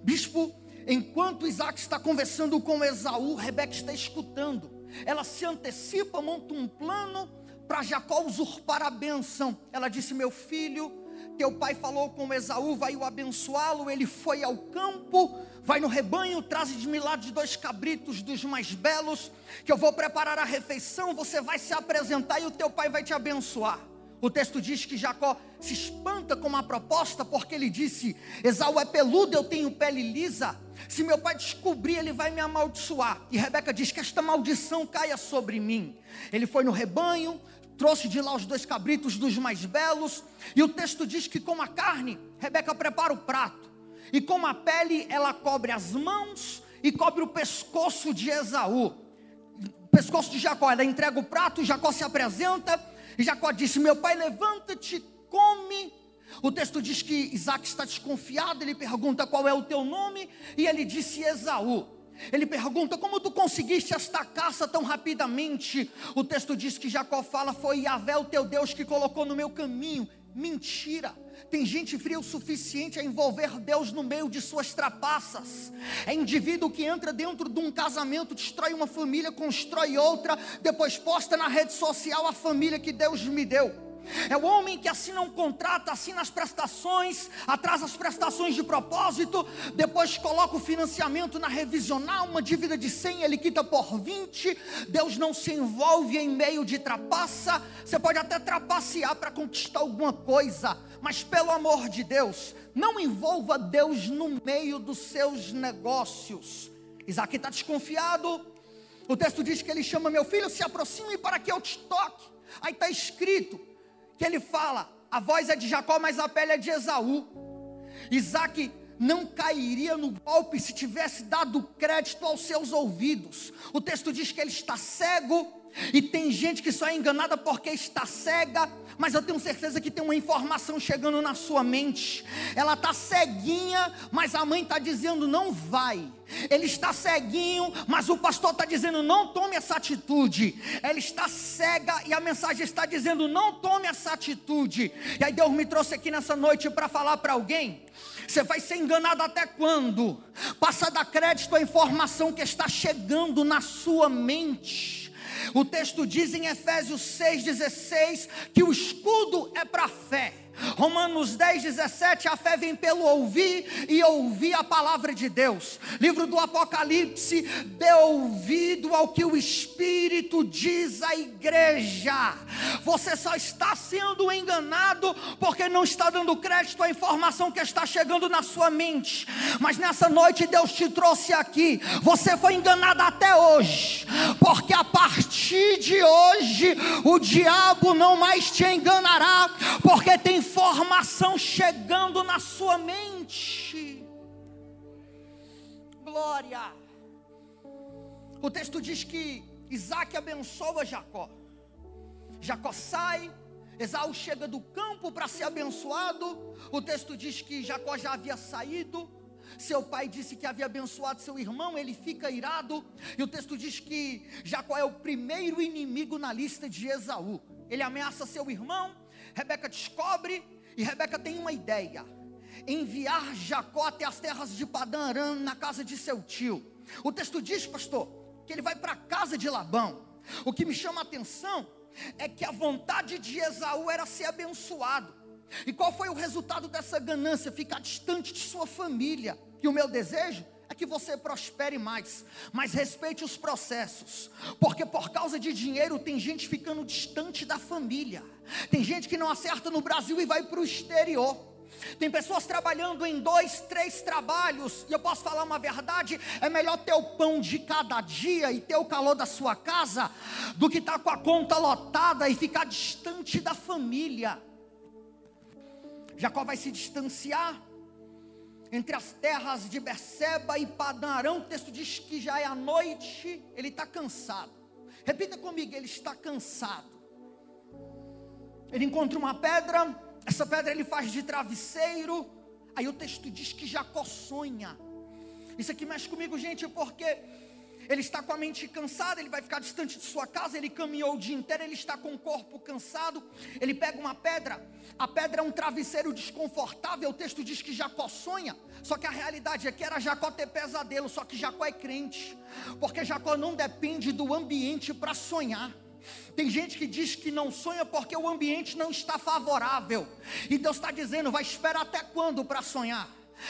Bispo, 0.03 0.53
enquanto 0.85 1.47
Isaac 1.47 1.79
está 1.79 1.99
conversando 1.99 2.59
com 2.59 2.83
Esaú, 2.83 3.35
Rebeca 3.35 3.73
está 3.73 3.93
escutando. 3.93 4.69
Ela 5.05 5.23
se 5.23 5.45
antecipa, 5.45 6.21
monta 6.21 6.53
um 6.53 6.67
plano 6.67 7.29
para 7.71 7.83
Jacó 7.83 8.25
usurpar 8.25 8.83
a 8.83 8.89
bênção. 8.89 9.57
Ela 9.71 9.87
disse: 9.87 10.13
Meu 10.13 10.29
filho, 10.29 10.91
teu 11.37 11.53
pai 11.53 11.73
falou 11.73 12.09
com 12.09 12.33
Esaú, 12.33 12.75
vai 12.75 12.97
o 12.97 13.05
abençoá-lo. 13.05 13.89
Ele 13.89 14.05
foi 14.05 14.43
ao 14.43 14.57
campo, 14.57 15.39
vai 15.63 15.79
no 15.79 15.87
rebanho, 15.87 16.41
traz 16.41 16.77
de 16.77 16.99
lá 16.99 17.15
de 17.15 17.31
dois 17.31 17.55
cabritos 17.55 18.21
dos 18.21 18.43
mais 18.43 18.73
belos, 18.73 19.31
que 19.63 19.71
eu 19.71 19.77
vou 19.77 19.93
preparar 19.93 20.37
a 20.37 20.43
refeição. 20.43 21.15
Você 21.15 21.39
vai 21.39 21.57
se 21.57 21.73
apresentar 21.73 22.41
e 22.41 22.45
o 22.45 22.51
teu 22.51 22.69
pai 22.69 22.89
vai 22.89 23.05
te 23.05 23.13
abençoar. 23.13 23.79
O 24.19 24.29
texto 24.29 24.61
diz 24.61 24.83
que 24.83 24.97
Jacó 24.97 25.39
se 25.61 25.73
espanta 25.73 26.35
com 26.35 26.53
a 26.53 26.61
proposta, 26.61 27.23
porque 27.23 27.55
ele 27.55 27.69
disse: 27.69 28.17
Esaú 28.43 28.81
é 28.81 28.85
peludo, 28.85 29.33
eu 29.33 29.45
tenho 29.45 29.71
pele 29.71 30.03
lisa. 30.03 30.59
Se 30.89 31.03
meu 31.03 31.17
pai 31.17 31.35
descobrir, 31.35 31.95
ele 31.95 32.11
vai 32.11 32.31
me 32.31 32.41
amaldiçoar. 32.41 33.21
E 33.31 33.37
Rebeca 33.37 33.73
diz 33.73 33.93
que 33.93 33.99
esta 34.01 34.21
maldição 34.21 34.85
caia 34.85 35.15
sobre 35.15 35.57
mim. 35.57 35.95
Ele 36.33 36.45
foi 36.45 36.63
no 36.65 36.71
rebanho, 36.71 37.39
trouxe 37.81 38.07
de 38.07 38.21
lá 38.21 38.35
os 38.35 38.45
dois 38.45 38.63
cabritos 38.63 39.17
dos 39.17 39.39
mais 39.39 39.65
belos, 39.65 40.23
e 40.55 40.61
o 40.61 40.69
texto 40.69 41.07
diz 41.07 41.25
que 41.25 41.39
com 41.39 41.59
a 41.59 41.67
carne, 41.67 42.19
Rebeca 42.37 42.75
prepara 42.75 43.11
o 43.11 43.17
prato, 43.17 43.71
e 44.13 44.21
com 44.21 44.45
a 44.45 44.53
pele 44.53 45.07
ela 45.09 45.33
cobre 45.33 45.71
as 45.71 45.93
mãos 45.93 46.61
e 46.83 46.91
cobre 46.91 47.23
o 47.23 47.27
pescoço 47.27 48.13
de 48.13 48.29
Esaú. 48.29 48.93
O 49.85 49.87
pescoço 49.87 50.29
de 50.29 50.37
Jacó, 50.37 50.69
ela 50.69 50.83
entrega 50.83 51.19
o 51.19 51.23
prato, 51.23 51.65
Jacó 51.65 51.91
se 51.91 52.03
apresenta, 52.03 52.79
e 53.17 53.23
Jacó 53.23 53.51
disse: 53.51 53.79
Meu 53.79 53.95
pai, 53.95 54.15
levanta-te, 54.15 55.03
come. 55.27 55.91
O 56.43 56.51
texto 56.51 56.83
diz 56.83 57.01
que 57.01 57.31
Isaac 57.33 57.67
está 57.67 57.83
desconfiado, 57.83 58.63
ele 58.63 58.75
pergunta 58.75 59.25
qual 59.25 59.47
é 59.47 59.53
o 59.55 59.63
teu 59.63 59.83
nome, 59.83 60.29
e 60.55 60.67
ele 60.67 60.85
disse 60.85 61.23
Esaú. 61.23 61.87
Ele 62.31 62.45
pergunta: 62.45 62.97
Como 62.97 63.19
tu 63.19 63.31
conseguiste 63.31 63.93
esta 63.93 64.25
caça 64.25 64.67
tão 64.67 64.83
rapidamente? 64.83 65.89
O 66.15 66.23
texto 66.23 66.55
diz 66.55 66.77
que 66.77 66.89
Jacó 66.89 67.23
fala: 67.23 67.53
Foi 67.53 67.79
Yahvé, 67.79 68.17
o 68.17 68.25
teu 68.25 68.43
Deus, 68.43 68.73
que 68.73 68.85
colocou 68.85 69.25
no 69.25 69.35
meu 69.35 69.49
caminho. 69.49 70.07
Mentira. 70.33 71.13
Tem 71.49 71.65
gente 71.65 71.97
fria 71.97 72.19
o 72.19 72.23
suficiente 72.23 72.99
a 72.99 73.03
envolver 73.03 73.59
Deus 73.59 73.91
no 73.91 74.03
meio 74.03 74.29
de 74.29 74.39
suas 74.39 74.73
trapaças. 74.73 75.71
É 76.05 76.13
indivíduo 76.13 76.69
que 76.69 76.85
entra 76.85 77.11
dentro 77.11 77.49
de 77.49 77.59
um 77.59 77.71
casamento, 77.71 78.35
destrói 78.35 78.73
uma 78.73 78.87
família, 78.87 79.31
constrói 79.31 79.97
outra, 79.97 80.37
depois 80.61 80.97
posta 80.97 81.35
na 81.35 81.47
rede 81.47 81.73
social 81.73 82.25
a 82.27 82.31
família 82.31 82.79
que 82.79 82.93
Deus 82.93 83.23
me 83.23 83.43
deu. 83.43 83.90
É 84.29 84.35
o 84.35 84.43
homem 84.43 84.77
que 84.77 84.87
assina 84.87 85.21
um 85.21 85.29
contrato, 85.29 85.89
assina 85.89 86.21
as 86.21 86.29
prestações, 86.29 87.29
atrasa 87.47 87.85
as 87.85 87.95
prestações 87.95 88.55
de 88.55 88.63
propósito, 88.63 89.45
depois 89.75 90.17
coloca 90.17 90.55
o 90.55 90.59
financiamento 90.59 91.39
na 91.39 91.47
revisional, 91.47 92.27
uma 92.27 92.41
dívida 92.41 92.77
de 92.77 92.89
100, 92.89 93.23
ele 93.23 93.37
quita 93.37 93.63
por 93.63 93.99
20. 93.99 94.57
Deus 94.89 95.17
não 95.17 95.33
se 95.33 95.53
envolve 95.53 96.17
em 96.17 96.29
meio 96.29 96.65
de 96.65 96.79
trapaça. 96.79 97.61
Você 97.85 97.99
pode 97.99 98.17
até 98.17 98.39
trapacear 98.39 99.15
para 99.15 99.31
conquistar 99.31 99.79
alguma 99.79 100.13
coisa, 100.13 100.77
mas 101.01 101.23
pelo 101.23 101.51
amor 101.51 101.89
de 101.89 102.03
Deus, 102.03 102.55
não 102.73 102.99
envolva 102.99 103.57
Deus 103.57 104.07
no 104.07 104.41
meio 104.43 104.79
dos 104.79 104.97
seus 104.97 105.51
negócios. 105.51 106.71
Isaac 107.07 107.35
está 107.35 107.49
desconfiado. 107.49 108.45
O 109.07 109.17
texto 109.17 109.43
diz 109.43 109.61
que 109.61 109.69
ele 109.69 109.83
chama 109.83 110.09
meu 110.09 110.23
filho, 110.23 110.49
se 110.49 110.63
aproxime 110.63 111.17
para 111.17 111.39
que 111.39 111.51
eu 111.51 111.59
te 111.59 111.79
toque. 111.79 112.29
Aí 112.61 112.73
está 112.73 112.89
escrito: 112.89 113.59
que 114.21 114.25
ele 114.25 114.39
fala: 114.39 114.87
a 115.09 115.19
voz 115.19 115.49
é 115.49 115.55
de 115.55 115.67
Jacó, 115.67 115.97
mas 115.97 116.19
a 116.19 116.29
pele 116.29 116.51
é 116.51 116.57
de 116.57 116.69
Esaú. 116.69 117.27
Isaac 118.11 118.71
não 118.99 119.25
cairia 119.25 119.97
no 119.97 120.11
golpe 120.11 120.59
se 120.59 120.73
tivesse 120.73 121.23
dado 121.23 121.63
crédito 121.79 122.23
aos 122.23 122.41
seus 122.41 122.71
ouvidos. 122.71 123.51
O 123.73 123.81
texto 123.81 124.13
diz 124.13 124.31
que 124.31 124.39
ele 124.39 124.51
está 124.51 124.77
cego, 124.77 125.60
e 125.93 126.01
tem 126.01 126.31
gente 126.31 126.61
que 126.61 126.71
só 126.71 126.87
é 126.87 126.95
enganada 126.95 127.37
porque 127.37 127.69
está 127.69 128.05
cega, 128.05 128.69
mas 128.97 129.13
eu 129.13 129.21
tenho 129.21 129.39
certeza 129.39 129.81
que 129.81 129.89
tem 129.89 130.03
uma 130.03 130.15
informação 130.15 130.79
chegando 130.79 131.21
na 131.21 131.33
sua 131.33 131.63
mente. 131.63 132.23
Ela 132.55 132.73
está 132.73 132.93
ceguinha, 132.93 133.91
mas 134.11 134.35
a 134.35 134.45
mãe 134.45 134.63
está 134.63 134.77
dizendo 134.79 135.27
não 135.27 135.51
vai. 135.51 136.11
Ele 136.49 136.65
está 136.65 136.93
ceguinho, 136.93 137.73
mas 137.87 138.09
o 138.09 138.17
pastor 138.17 138.51
está 138.51 138.65
dizendo: 138.65 139.01
não 139.03 139.27
tome 139.27 139.55
essa 139.55 139.75
atitude. 139.75 140.55
Ela 140.81 140.99
está 140.99 141.27
cega 141.27 142.03
e 142.05 142.13
a 142.13 142.19
mensagem 142.19 142.63
está 142.63 142.85
dizendo: 142.85 143.27
não 143.27 143.53
tome 143.53 143.87
essa 143.87 144.13
atitude. 144.13 144.91
E 145.19 145.23
aí 145.23 145.33
Deus 145.33 145.51
me 145.51 145.65
trouxe 145.65 145.95
aqui 145.95 146.11
nessa 146.11 146.35
noite 146.35 146.69
para 146.69 146.87
falar 146.87 147.17
para 147.17 147.33
alguém. 147.33 147.83
Você 148.27 148.43
vai 148.43 148.59
ser 148.59 148.77
enganado 148.77 149.21
até 149.21 149.45
quando? 149.45 150.23
Passa 150.59 150.87
a 150.87 150.89
dar 150.89 151.05
crédito 151.05 151.53
à 151.55 151.61
informação 151.61 152.31
que 152.31 152.41
está 152.41 152.67
chegando 152.67 153.43
na 153.43 153.59
sua 153.59 154.07
mente. 154.07 155.00
O 155.53 155.65
texto 155.65 156.05
diz 156.05 156.33
em 156.33 156.47
Efésios 156.47 157.01
6,16 157.01 158.27
que 158.53 158.63
o 158.63 158.71
escudo 158.71 159.51
é 159.55 159.65
para 159.65 159.85
a 159.85 159.89
fé. 159.89 160.33
Romanos 160.77 161.35
10, 161.35 161.63
17, 161.63 162.27
a 162.27 162.35
fé 162.35 162.57
vem 162.57 162.75
pelo 162.75 163.03
ouvir 163.03 163.87
e 163.89 164.03
ouvir 164.03 164.53
a 164.53 164.63
palavra 164.63 165.13
de 165.13 165.29
Deus. 165.29 165.79
Livro 165.99 166.27
do 166.27 166.39
Apocalipse, 166.39 167.41
dê 167.65 167.91
ouvido 167.93 168.93
ao 168.95 169.09
que 169.09 169.23
o 169.25 169.35
Espírito 169.35 170.43
diz 170.43 171.01
à 171.01 171.15
igreja. 171.15 172.35
Você 172.83 173.15
só 173.15 173.35
está 173.35 173.75
sendo 173.75 174.31
enganado 174.31 175.15
porque 175.39 175.69
não 175.69 175.83
está 175.83 176.09
dando 176.09 176.35
crédito 176.35 176.81
à 176.83 176.89
informação 176.89 177.51
que 177.51 177.59
está 177.59 177.85
chegando 177.85 178.29
na 178.29 178.41
sua 178.41 178.69
mente. 178.69 179.27
Mas 179.59 179.77
nessa 179.77 180.09
noite 180.09 180.47
Deus 180.47 180.71
te 180.71 180.89
trouxe 180.89 181.33
aqui. 181.33 181.81
Você 182.01 182.37
foi 182.37 182.55
enganado 182.55 183.01
até 183.01 183.35
hoje, 183.35 184.05
porque 184.39 184.73
a 184.73 184.83
partir 184.83 185.79
de 185.79 186.03
hoje 186.03 186.77
o 187.03 187.19
diabo 187.19 187.93
não 187.93 188.15
mais 188.15 188.51
te 188.51 188.65
enganará, 188.65 189.49
porque 189.81 190.17
tem 190.17 190.40
informação 190.41 191.37
chegando 191.37 192.23
na 192.23 192.39
sua 192.39 192.77
mente. 192.77 194.03
Glória. 196.03 196.63
O 198.41 198.49
texto 198.49 198.81
diz 198.81 199.03
que 199.03 199.23
Isaac 199.69 200.17
abençoa 200.17 200.83
Jacó. 200.83 201.29
Jacó 202.47 202.71
sai, 202.71 203.31
Esaú 203.79 204.13
chega 204.13 204.47
do 204.47 204.59
campo 204.59 205.11
para 205.11 205.27
ser 205.27 205.43
abençoado. 205.43 206.27
O 206.71 206.81
texto 206.81 207.15
diz 207.15 207.41
que 207.41 207.63
Jacó 207.63 207.97
já 207.97 208.13
havia 208.13 208.35
saído. 208.35 209.09
Seu 209.57 209.83
pai 209.83 210.07
disse 210.07 210.35
que 210.35 210.47
havia 210.47 210.65
abençoado 210.65 211.21
seu 211.21 211.37
irmão, 211.37 211.77
ele 211.77 211.93
fica 211.93 212.31
irado. 212.31 212.83
E 213.17 213.21
o 213.21 213.27
texto 213.27 213.55
diz 213.57 213.79
que 213.79 214.27
Jacó 214.43 214.75
é 214.77 214.83
o 214.83 214.93
primeiro 214.93 215.61
inimigo 215.61 216.17
na 216.17 216.33
lista 216.33 216.67
de 216.67 216.87
Esaú. 216.87 217.39
Ele 217.69 217.83
ameaça 217.83 218.25
seu 218.25 218.49
irmão, 218.49 218.95
Rebeca 219.33 219.69
descobre 219.69 220.43
e 220.75 220.83
Rebeca 220.83 221.17
tem 221.19 221.37
uma 221.37 221.51
ideia: 221.51 222.05
enviar 222.67 223.33
Jacó 223.35 223.87
até 223.87 224.05
as 224.05 224.19
terras 224.19 224.55
de 224.55 224.65
Padã 224.65 225.35
na 225.35 225.55
casa 225.55 225.83
de 225.83 225.97
seu 225.97 226.21
tio. 226.21 226.65
O 227.03 227.11
texto 227.11 227.41
diz, 227.41 227.65
pastor, 227.65 228.07
que 228.45 228.53
ele 228.53 228.61
vai 228.61 228.75
para 228.75 228.93
a 228.93 228.95
casa 228.95 229.37
de 229.37 229.49
Labão. 229.49 230.05
O 230.45 230.53
que 230.53 230.65
me 230.65 230.73
chama 230.73 231.01
a 231.01 231.03
atenção 231.03 231.67
é 232.17 232.27
que 232.27 232.45
a 232.45 232.51
vontade 232.51 233.17
de 233.19 233.39
Esaú 233.39 233.89
era 233.89 234.05
ser 234.05 234.25
abençoado. 234.25 235.13
E 235.65 235.73
qual 235.73 235.91
foi 235.91 236.09
o 236.09 236.13
resultado 236.13 236.67
dessa 236.67 236.99
ganância? 236.99 237.51
Ficar 237.51 237.79
distante 237.79 238.33
de 238.33 238.39
sua 238.39 238.65
família. 238.65 239.37
E 239.61 239.67
o 239.67 239.73
meu 239.73 239.87
desejo 239.87 240.45
que 240.81 240.85
você 240.87 241.15
prospere 241.15 241.77
mais, 241.77 242.25
mas 242.51 242.73
respeite 242.73 243.23
os 243.23 243.37
processos, 243.37 244.31
porque 244.59 244.83
por 244.83 245.11
causa 245.11 245.39
de 245.39 245.53
dinheiro 245.53 245.99
tem 245.99 246.19
gente 246.19 246.47
ficando 246.47 246.83
distante 246.83 247.45
da 247.45 247.59
família, 247.59 248.23
tem 248.71 248.83
gente 248.83 249.07
que 249.07 249.15
não 249.15 249.29
acerta 249.29 249.69
no 249.69 249.79
Brasil 249.79 250.19
e 250.19 250.25
vai 250.25 250.41
para 250.41 250.59
o 250.59 250.63
exterior. 250.63 251.37
Tem 251.99 252.09
pessoas 252.09 252.47
trabalhando 252.47 253.05
em 253.05 253.19
dois, 253.19 253.61
três 253.61 254.01
trabalhos, 254.01 254.83
e 254.89 254.93
eu 254.93 254.97
posso 254.97 255.21
falar 255.21 255.43
uma 255.43 255.59
verdade: 255.59 256.19
é 256.41 256.49
melhor 256.49 256.77
ter 256.77 256.93
o 256.93 257.03
pão 257.15 257.39
de 257.39 257.59
cada 257.59 258.01
dia 258.01 258.51
e 258.51 258.59
ter 258.59 258.75
o 258.75 258.85
calor 258.85 259.13
da 259.13 259.27
sua 259.27 259.55
casa, 259.55 260.09
do 260.55 260.67
que 260.67 260.79
estar 260.79 260.93
tá 260.93 260.99
com 260.99 261.11
a 261.11 261.17
conta 261.17 261.59
lotada 261.59 262.27
e 262.27 262.33
ficar 262.33 262.65
distante 262.65 263.39
da 263.39 263.53
família. 263.53 264.41
Jacó 266.17 266.43
vai 266.43 266.57
se 266.57 266.71
distanciar, 266.71 267.61
entre 268.71 268.95
as 268.95 269.11
terras 269.13 269.69
de 269.69 269.79
Beceba 269.79 270.57
e 270.57 270.65
Padarão, 270.65 271.39
o 271.39 271.43
texto 271.43 271.71
diz 271.71 271.99
que 271.99 272.21
já 272.21 272.39
é 272.39 272.45
a 272.45 272.55
noite, 272.55 273.43
ele 273.55 273.67
está 273.67 273.85
cansado. 273.85 274.51
Repita 275.05 275.37
comigo, 275.37 275.75
ele 275.75 275.87
está 275.87 276.15
cansado. 276.15 276.89
Ele 278.71 278.85
encontra 278.85 279.19
uma 279.19 279.33
pedra, 279.33 279.93
essa 280.25 280.45
pedra 280.45 280.71
ele 280.71 280.85
faz 280.85 281.11
de 281.11 281.21
travesseiro. 281.23 282.25
Aí 282.73 282.87
o 282.87 282.93
texto 282.93 283.29
diz 283.29 283.51
que 283.51 283.67
Jacó 283.67 284.05
sonha. 284.05 284.77
Isso 285.57 285.71
aqui 285.71 285.85
mexe 285.85 286.07
comigo, 286.07 286.37
gente, 286.37 286.65
porque 286.69 287.17
ele 287.91 288.01
está 288.01 288.23
com 288.23 288.31
a 288.31 288.37
mente 288.37 288.67
cansada, 288.67 289.19
ele 289.19 289.29
vai 289.29 289.41
ficar 289.41 289.59
distante 289.59 289.99
de 289.99 290.05
sua 290.05 290.25
casa, 290.25 290.57
ele 290.57 290.69
caminhou 290.69 291.15
o 291.15 291.17
dia 291.17 291.35
inteiro, 291.35 291.63
ele 291.63 291.73
está 291.73 291.97
com 291.97 292.13
o 292.13 292.17
corpo 292.17 292.57
cansado, 292.59 293.21
ele 293.59 293.73
pega 293.73 293.99
uma 293.99 294.15
pedra, 294.15 294.65
a 294.97 295.07
pedra 295.07 295.41
é 295.41 295.43
um 295.43 295.51
travesseiro 295.51 296.13
desconfortável, 296.13 297.09
o 297.09 297.13
texto 297.13 297.43
diz 297.43 297.61
que 297.61 297.73
Jacó 297.73 298.07
sonha, 298.07 298.55
só 298.81 298.97
que 298.97 299.05
a 299.05 299.09
realidade 299.09 299.67
é 299.67 299.71
que 299.71 299.83
era 299.83 299.99
Jacó 299.99 300.31
ter 300.31 300.47
pesadelo, 300.47 301.09
só 301.09 301.25
que 301.25 301.37
Jacó 301.37 301.65
é 301.65 301.71
crente, 301.71 302.37
porque 302.79 303.03
Jacó 303.03 303.35
não 303.35 303.55
depende 303.55 304.13
do 304.13 304.33
ambiente 304.33 304.93
para 304.93 305.13
sonhar. 305.13 305.71
Tem 306.35 306.49
gente 306.49 306.77
que 306.77 306.87
diz 306.87 307.13
que 307.15 307.29
não 307.29 307.51
sonha 307.51 307.85
porque 307.85 308.15
o 308.17 308.27
ambiente 308.27 308.75
não 308.75 308.89
está 308.89 309.19
favorável. 309.19 310.07
E 310.49 310.57
Deus 310.57 310.77
está 310.77 310.89
dizendo: 310.89 311.31
vai 311.31 311.43
esperar 311.43 311.81
até 311.81 312.01
quando 312.01 312.43
para 312.43 312.63
sonhar? 312.63 313.07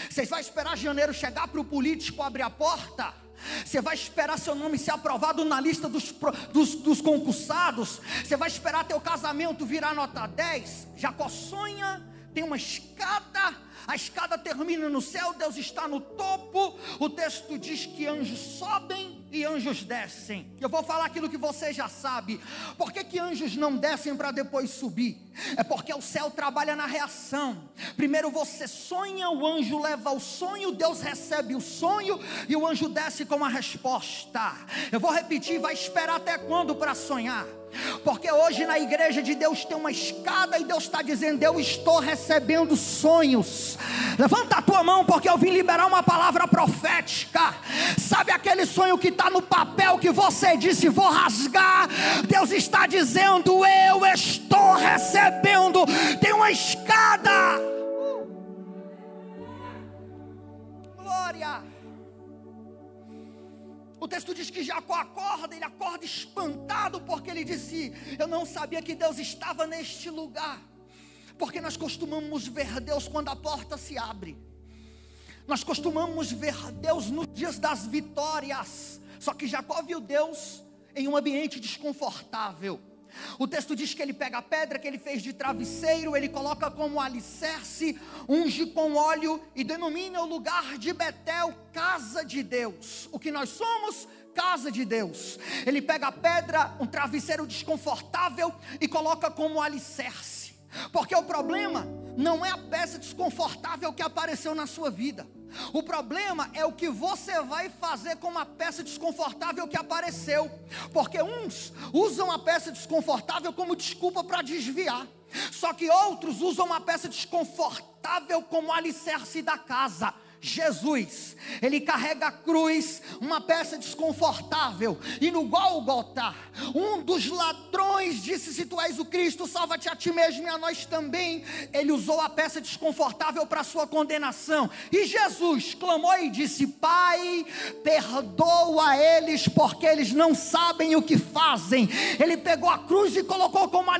Vocês 0.09 0.29
vão 0.29 0.37
esperar 0.37 0.77
janeiro 0.77 1.13
chegar 1.13 1.47
para 1.47 1.61
o 1.61 1.63
político 1.63 2.21
abrir 2.21 2.43
a 2.43 2.49
porta? 2.49 3.20
Você 3.65 3.81
vai 3.81 3.95
esperar 3.95 4.37
seu 4.37 4.55
nome 4.55 4.77
ser 4.77 4.91
aprovado 4.91 5.43
na 5.45 5.59
lista 5.59 5.87
dos, 5.89 6.13
dos, 6.51 6.75
dos 6.75 7.01
concursados. 7.01 8.01
Você 8.23 8.37
vai 8.37 8.49
esperar 8.49 8.85
teu 8.85 8.99
casamento 8.99 9.65
virar 9.65 9.93
nota 9.93 10.27
10. 10.27 10.87
Jacó 10.97 11.29
sonha, 11.29 12.01
tem 12.33 12.43
uma 12.43 12.57
escada 12.57 13.55
a 13.87 13.95
escada 13.95 14.37
termina 14.37 14.89
no 14.89 15.01
céu, 15.01 15.33
Deus 15.33 15.57
está 15.57 15.87
no 15.87 15.99
topo. 15.99 16.77
O 16.99 17.09
texto 17.09 17.57
diz 17.57 17.85
que 17.85 18.07
anjos 18.07 18.39
sobem 18.39 19.25
e 19.31 19.45
anjos 19.45 19.83
descem. 19.83 20.51
Eu 20.59 20.69
vou 20.69 20.83
falar 20.83 21.05
aquilo 21.05 21.29
que 21.29 21.37
você 21.37 21.71
já 21.71 21.87
sabe. 21.87 22.39
Por 22.77 22.91
que, 22.91 23.03
que 23.03 23.19
anjos 23.19 23.55
não 23.55 23.75
descem 23.77 24.15
para 24.15 24.31
depois 24.31 24.69
subir? 24.69 25.17
É 25.55 25.63
porque 25.63 25.93
o 25.93 26.01
céu 26.01 26.29
trabalha 26.29 26.75
na 26.75 26.85
reação. 26.85 27.69
Primeiro 27.95 28.29
você 28.29 28.67
sonha, 28.67 29.29
o 29.29 29.45
anjo 29.45 29.81
leva 29.81 30.11
o 30.11 30.19
sonho, 30.19 30.73
Deus 30.73 31.01
recebe 31.01 31.55
o 31.55 31.61
sonho 31.61 32.19
e 32.49 32.55
o 32.55 32.67
anjo 32.67 32.89
desce 32.89 33.25
com 33.25 33.43
a 33.43 33.49
resposta. 33.49 34.53
Eu 34.91 34.99
vou 34.99 35.11
repetir, 35.11 35.59
vai 35.59 35.73
esperar 35.73 36.17
até 36.17 36.37
quando 36.37 36.75
para 36.75 36.93
sonhar? 36.93 37.45
Porque 38.03 38.31
hoje 38.31 38.65
na 38.65 38.77
igreja 38.77 39.21
de 39.21 39.33
Deus 39.33 39.63
tem 39.63 39.77
uma 39.77 39.91
escada 39.91 40.57
e 40.57 40.63
Deus 40.63 40.83
está 40.83 41.01
dizendo: 41.01 41.41
Eu 41.41 41.59
estou 41.59 41.99
recebendo 41.99 42.75
sonhos. 42.75 43.70
Levanta 44.17 44.57
a 44.57 44.61
tua 44.61 44.83
mão, 44.83 45.05
porque 45.05 45.29
eu 45.29 45.37
vim 45.37 45.51
liberar 45.51 45.85
uma 45.85 46.03
palavra 46.03 46.47
profética. 46.47 47.53
Sabe 47.97 48.31
aquele 48.31 48.65
sonho 48.65 48.97
que 48.97 49.09
está 49.09 49.29
no 49.29 49.41
papel 49.41 49.97
que 49.97 50.11
você 50.11 50.57
disse, 50.57 50.89
vou 50.89 51.09
rasgar? 51.09 51.87
Deus 52.27 52.51
está 52.51 52.87
dizendo: 52.87 53.65
Eu 53.65 54.05
estou 54.05 54.75
recebendo. 54.75 55.85
Tem 56.19 56.33
uma 56.33 56.51
escada. 56.51 57.31
Glória. 60.95 61.63
O 63.99 64.07
texto 64.07 64.33
diz 64.33 64.49
que 64.49 64.63
Jacó 64.63 64.95
acorda, 64.95 65.55
ele 65.55 65.63
acorda 65.63 66.05
espantado, 66.05 67.01
porque 67.01 67.29
ele 67.29 67.43
disse: 67.43 67.93
Eu 68.17 68.27
não 68.27 68.45
sabia 68.45 68.81
que 68.81 68.95
Deus 68.95 69.17
estava 69.19 69.67
neste 69.67 70.09
lugar. 70.09 70.70
Porque 71.41 71.59
nós 71.59 71.75
costumamos 71.75 72.47
ver 72.47 72.79
Deus 72.79 73.07
quando 73.07 73.29
a 73.29 73.35
porta 73.35 73.75
se 73.75 73.97
abre, 73.97 74.37
nós 75.47 75.63
costumamos 75.63 76.31
ver 76.31 76.53
Deus 76.73 77.09
nos 77.09 77.27
dias 77.33 77.57
das 77.57 77.87
vitórias. 77.87 79.01
Só 79.19 79.33
que 79.33 79.47
Jacó 79.47 79.81
viu 79.81 79.99
Deus 79.99 80.61
em 80.95 81.07
um 81.07 81.17
ambiente 81.17 81.59
desconfortável. 81.59 82.79
O 83.39 83.47
texto 83.47 83.75
diz 83.75 83.91
que 83.95 84.03
ele 84.03 84.13
pega 84.13 84.37
a 84.37 84.41
pedra 84.43 84.77
que 84.77 84.87
ele 84.87 84.99
fez 84.99 85.23
de 85.23 85.33
travesseiro, 85.33 86.15
ele 86.15 86.29
coloca 86.29 86.69
como 86.69 87.01
alicerce, 87.01 87.99
unge 88.29 88.67
com 88.67 88.93
óleo 88.93 89.41
e 89.55 89.63
denomina 89.63 90.21
o 90.21 90.27
lugar 90.27 90.77
de 90.77 90.93
Betel 90.93 91.55
casa 91.73 92.23
de 92.23 92.43
Deus. 92.43 93.09
O 93.11 93.17
que 93.17 93.31
nós 93.31 93.49
somos? 93.49 94.07
Casa 94.35 94.71
de 94.71 94.85
Deus. 94.85 95.39
Ele 95.65 95.81
pega 95.81 96.05
a 96.05 96.11
pedra, 96.11 96.77
um 96.79 96.85
travesseiro 96.85 97.47
desconfortável 97.47 98.53
e 98.79 98.87
coloca 98.87 99.31
como 99.31 99.59
alicerce. 99.59 100.50
Porque 100.91 101.15
o 101.15 101.23
problema 101.23 101.87
não 102.17 102.45
é 102.45 102.49
a 102.49 102.57
peça 102.57 102.97
desconfortável 102.97 103.93
que 103.93 104.01
apareceu 104.01 104.53
na 104.53 104.67
sua 104.67 104.89
vida. 104.89 105.27
O 105.73 105.83
problema 105.83 106.49
é 106.53 106.65
o 106.65 106.71
que 106.71 106.89
você 106.89 107.41
vai 107.41 107.69
fazer 107.69 108.15
com 108.17 108.29
uma 108.29 108.45
peça 108.45 108.83
desconfortável 108.83 109.67
que 109.67 109.77
apareceu. 109.77 110.49
Porque 110.93 111.21
uns 111.21 111.73
usam 111.93 112.31
a 112.31 112.39
peça 112.39 112.71
desconfortável 112.71 113.51
como 113.51 113.75
desculpa 113.75 114.23
para 114.23 114.41
desviar. 114.41 115.05
Só 115.51 115.73
que 115.73 115.89
outros 115.89 116.41
usam 116.41 116.65
uma 116.65 116.81
peça 116.81 117.07
desconfortável 117.07 118.41
como 118.43 118.71
alicerce 118.71 119.41
da 119.41 119.57
casa. 119.57 120.13
Jesus, 120.43 121.37
ele 121.61 121.79
carrega 121.79 122.25
a 122.25 122.31
cruz, 122.31 122.99
uma 123.21 123.39
peça 123.39 123.77
desconfortável, 123.77 124.99
e 125.21 125.29
no 125.29 125.43
Gólgota, 125.43 126.33
um 126.73 127.03
dos 127.03 127.27
ladrões 127.27 128.23
disse: 128.23 128.51
Se 128.51 128.65
tu 128.65 128.81
és 128.81 128.97
o 128.97 129.05
Cristo, 129.05 129.45
salva-te 129.45 129.87
a 129.87 129.95
ti 129.95 130.11
mesmo 130.11 130.43
e 130.43 130.49
a 130.49 130.57
nós 130.57 130.83
também. 130.83 131.43
Ele 131.71 131.91
usou 131.91 132.19
a 132.19 132.27
peça 132.27 132.59
desconfortável 132.59 133.45
para 133.45 133.63
sua 133.63 133.85
condenação, 133.85 134.67
e 134.91 135.05
Jesus 135.05 135.75
clamou 135.75 136.17
e 136.17 136.31
disse: 136.31 136.65
Pai, 136.65 137.45
perdoa 137.83 138.97
eles, 138.97 139.47
porque 139.47 139.85
eles 139.85 140.11
não 140.11 140.33
sabem 140.33 140.95
o 140.95 141.03
que 141.03 141.19
fazem. 141.19 141.87
Ele 142.19 142.35
pegou 142.35 142.69
a 142.69 142.79
cruz 142.79 143.15
e 143.15 143.23
colocou 143.23 143.69
como 143.69 143.90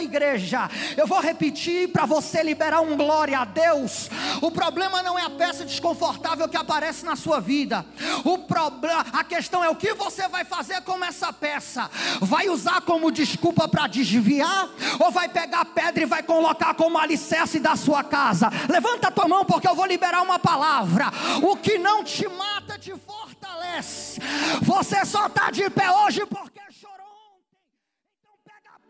igreja. 0.00 0.68
Eu 0.96 1.06
vou 1.06 1.20
repetir 1.20 1.88
para 1.88 2.06
você 2.06 2.42
liberar 2.42 2.80
um 2.80 2.96
glória 2.96 3.38
a 3.38 3.44
Deus. 3.44 4.08
O 4.40 4.50
problema 4.50 5.02
não 5.02 5.18
é 5.18 5.22
a 5.22 5.30
peça 5.30 5.64
desconfortável 5.64 6.48
que 6.48 6.56
aparece 6.56 7.04
na 7.04 7.16
sua 7.16 7.40
vida. 7.40 7.84
O 8.24 8.38
problema, 8.38 9.06
a 9.12 9.24
questão 9.24 9.62
é 9.62 9.68
o 9.68 9.76
que 9.76 9.94
você 9.94 10.28
vai 10.28 10.44
fazer 10.44 10.80
com 10.82 11.02
essa 11.04 11.32
peça? 11.32 11.90
Vai 12.20 12.48
usar 12.48 12.80
como 12.82 13.10
desculpa 13.10 13.68
para 13.68 13.86
desviar 13.86 14.68
ou 14.98 15.10
vai 15.10 15.28
pegar 15.28 15.60
a 15.60 15.64
pedra 15.64 16.02
e 16.02 16.06
vai 16.06 16.22
colocar 16.22 16.74
como 16.74 16.98
alicerce 16.98 17.58
da 17.58 17.76
sua 17.76 18.04
casa? 18.04 18.50
Levanta 18.68 19.08
a 19.08 19.10
tua 19.10 19.28
mão 19.28 19.44
porque 19.44 19.68
eu 19.68 19.74
vou 19.74 19.86
liberar 19.86 20.22
uma 20.22 20.38
palavra. 20.38 21.06
O 21.42 21.56
que 21.56 21.78
não 21.78 22.04
te 22.04 22.28
mata 22.28 22.78
te 22.78 22.92
fortalece. 23.06 24.20
Você 24.62 25.04
só 25.04 25.26
está 25.26 25.50
de 25.50 25.68
pé 25.70 25.90
hoje 25.90 26.24
porque 26.26 26.58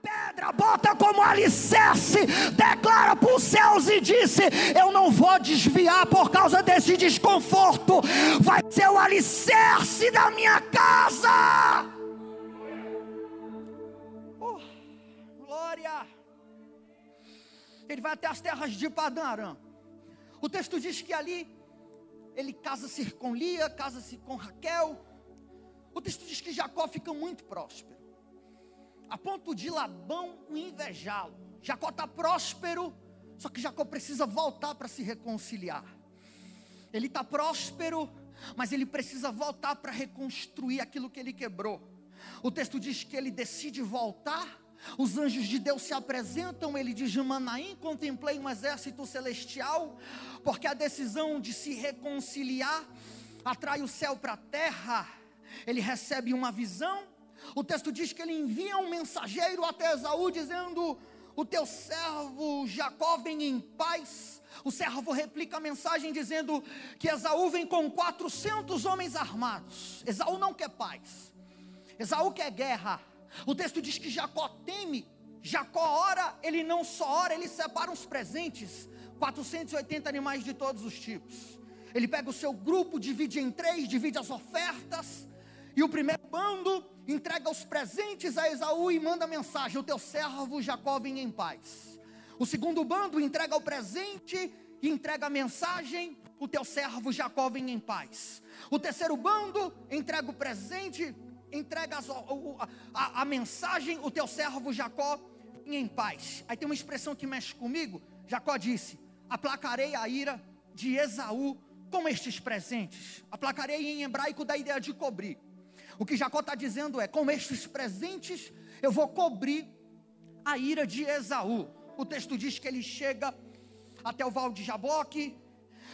pedra, 0.03 0.53
bota 0.53 0.95
como 0.95 1.23
alicerce, 1.23 2.27
declara 2.53 3.17
para 3.17 3.35
os 3.35 3.43
céus 3.43 3.89
e 3.89 4.01
disse: 4.01 4.43
Eu 4.79 4.93
não 4.93 5.11
vou 5.11 5.39
desviar 5.39 6.07
por 6.07 6.31
causa 6.31 6.63
desse 6.63 6.97
desconforto, 6.97 8.01
vai 8.41 8.61
ser 8.71 8.89
o 8.89 8.99
alicerce 8.99 10.11
da 10.11 10.31
minha 10.31 10.61
casa. 10.61 11.29
Oh, 14.41 14.59
glória. 15.45 16.07
Ele 17.89 18.01
vai 18.01 18.13
até 18.13 18.27
as 18.27 18.41
terras 18.41 18.73
de 18.73 18.91
Padã 18.91 19.57
O 20.41 20.49
texto 20.49 20.79
diz 20.79 21.01
que 21.01 21.13
ali 21.13 21.49
ele 22.37 22.53
casa-se 22.53 23.11
com 23.13 23.35
Lia, 23.35 23.69
casa-se 23.69 24.19
com 24.19 24.37
Raquel. 24.37 25.05
O 25.95 26.01
texto 26.01 26.25
diz 26.25 26.41
que 26.41 26.53
Jacó 26.53 26.87
fica 26.87 27.13
muito 27.13 27.45
próspero 27.45 27.98
a 29.09 29.17
ponto 29.17 29.55
de 29.55 29.71
Labão 29.71 30.39
o 30.49 30.57
invejá-lo. 30.57 31.35
Jacó 31.63 31.89
está 31.91 32.07
próspero, 32.07 32.95
só 33.37 33.49
que 33.49 33.61
Jacó 33.61 33.85
precisa 33.85 34.27
voltar 34.27 34.75
para 34.75 34.89
se 34.89 35.03
reconciliar. 35.03 35.85
Ele 36.93 37.07
está 37.07 37.23
próspero, 37.23 38.11
mas 38.57 38.73
ele 38.73 38.87
precisa 38.87 39.31
voltar 39.31 39.77
para 39.77 39.93
reconstruir 39.93 40.81
aquilo 40.81 41.11
que 41.11 41.21
ele 41.21 41.33
quebrou. 41.33 41.81
O 42.43 42.51
texto 42.51 42.79
diz 42.79 43.05
que 43.05 43.17
ele 43.17 43.31
decide 43.31 43.83
voltar. 43.83 44.61
Os 44.97 45.19
anjos 45.19 45.47
de 45.47 45.59
Deus 45.59 45.83
se 45.83 45.93
apresentam, 45.93 46.79
ele 46.79 46.95
diz: 46.95 47.15
Manaim, 47.17 47.77
contemplei 47.77 48.39
um 48.39 48.49
exército 48.49 49.05
celestial, 49.07 49.99
porque 50.45 50.69
a 50.69 50.75
decisão 50.75 51.41
de 51.41 51.53
se 51.53 51.75
reconciliar 51.75 52.85
atrai 53.45 53.83
o 53.83 53.89
céu 53.89 54.17
para 54.17 54.35
a 54.35 54.37
terra. 54.37 55.09
Ele 55.67 55.81
recebe 55.81 56.33
uma 56.33 56.53
visão, 56.53 57.05
o 57.55 57.65
texto 57.65 57.93
diz 57.93 58.13
que 58.13 58.23
ele 58.23 58.33
envia 58.33 58.77
um 58.79 58.89
mensageiro 58.89 59.65
até 59.65 59.93
Esaú, 59.93 60.31
dizendo: 60.31 60.99
O 61.35 61.45
teu 61.45 61.65
servo 61.67 62.67
Jacó 62.67 63.19
vem 63.19 63.43
em 63.43 63.61
paz. 63.61 64.43
O 64.65 64.71
servo 64.71 65.13
replica 65.13 65.59
a 65.59 65.61
mensagem 65.61 66.13
dizendo 66.13 66.63
que 66.99 67.09
Esaú 67.09 67.51
vem 67.51 67.67
com 67.67 67.91
400 67.91 68.85
homens 68.85 69.15
armados. 69.15 70.03
Esaú 70.07 70.39
não 70.39 70.53
quer 70.53 70.71
paz, 70.71 71.33
Esaú 71.99 72.33
quer 72.33 72.51
guerra. 72.51 73.01
O 73.47 73.55
texto 73.55 73.81
diz 73.81 73.99
que 73.99 74.11
Jacó 74.11 74.49
teme, 74.65 75.07
Jacó 75.43 75.81
ora, 75.81 76.37
ele 76.43 76.65
não 76.65 76.83
só 76.83 77.09
ora, 77.09 77.35
ele 77.35 77.47
separa 77.47 77.91
os 77.91 78.07
presentes 78.07 78.89
480 79.19 80.09
animais 80.09 80.45
de 80.45 80.55
todos 80.55 80.85
os 80.85 80.99
tipos. 80.99 81.59
Ele 81.95 82.07
pega 82.07 82.31
o 82.31 82.33
seu 82.33 82.53
grupo, 82.53 83.01
divide 83.01 83.41
em 83.41 83.51
três, 83.51 83.89
divide 83.89 84.19
as 84.19 84.31
ofertas. 84.31 85.27
E 85.79 85.83
o 85.85 85.89
primeiro 85.89 86.27
bando 86.29 86.85
entrega 87.07 87.49
os 87.49 87.65
presentes 87.65 88.37
a 88.37 88.51
Esaú 88.51 88.91
e 88.91 88.99
manda 88.99 89.29
mensagem: 89.29 89.79
O 89.79 89.83
teu 89.85 89.97
servo 89.97 90.61
Jacó 90.61 90.99
vem 90.99 91.21
em 91.21 91.31
paz. 91.31 92.01
O 92.37 92.45
segundo 92.45 92.83
bando 92.83 93.21
entrega 93.21 93.55
o 93.55 93.61
presente 93.61 94.53
e 94.83 94.89
entrega 94.89 95.27
a 95.27 95.31
mensagem: 95.31 96.19
O 96.41 96.49
teu 96.49 96.65
servo 96.65 97.13
Jacó 97.13 97.49
vem 97.49 97.71
em 97.71 97.79
paz. 97.79 98.43
O 98.73 98.77
terceiro 98.77 99.17
bando 99.17 99.73
entrega 99.89 100.29
o 100.29 100.35
presente, 100.35 101.15
entrega 101.53 101.99
a, 101.99 102.69
a, 102.93 103.23
a 103.23 103.25
mensagem: 103.25 104.01
O 104.03 104.11
teu 104.11 104.27
servo 104.27 104.73
Jacó 104.73 105.21
vem 105.65 105.77
em 105.77 105.87
paz. 105.87 106.45
Aí 106.49 106.57
tem 106.57 106.67
uma 106.67 106.75
expressão 106.75 107.15
que 107.15 107.25
mexe 107.25 107.55
comigo. 107.55 108.03
Jacó 108.27 108.57
disse: 108.57 108.99
Aplacarei 109.31 109.95
a 109.95 110.09
ira 110.09 110.43
de 110.75 110.97
Esaú 110.97 111.57
com 111.89 112.09
estes 112.09 112.41
presentes. 112.41 113.25
Aplacarei 113.31 113.87
em 113.87 114.03
hebraico 114.03 114.45
da 114.45 114.57
ideia 114.57 114.81
de 114.81 114.93
cobrir. 114.93 115.39
O 115.99 116.07
que 116.07 116.17
Jacó 116.17 116.41
está 116.41 116.55
dizendo 116.55 117.01
é: 117.01 117.09
com 117.09 117.31
estes 117.31 117.67
presentes 117.67 118.53
eu 118.81 118.93
vou 118.93 119.09
cobrir 119.09 119.67
a 120.45 120.57
ira 120.57 120.87
de 120.87 121.03
Esaú. 121.03 121.69
O 121.97 122.07
texto 122.07 122.39
diz 122.39 122.59
que 122.59 122.69
ele 122.69 122.83
chega 122.83 123.35
até 124.05 124.25
o 124.25 124.31
val 124.31 124.53
de 124.53 124.63
Jaboque, 124.63 125.37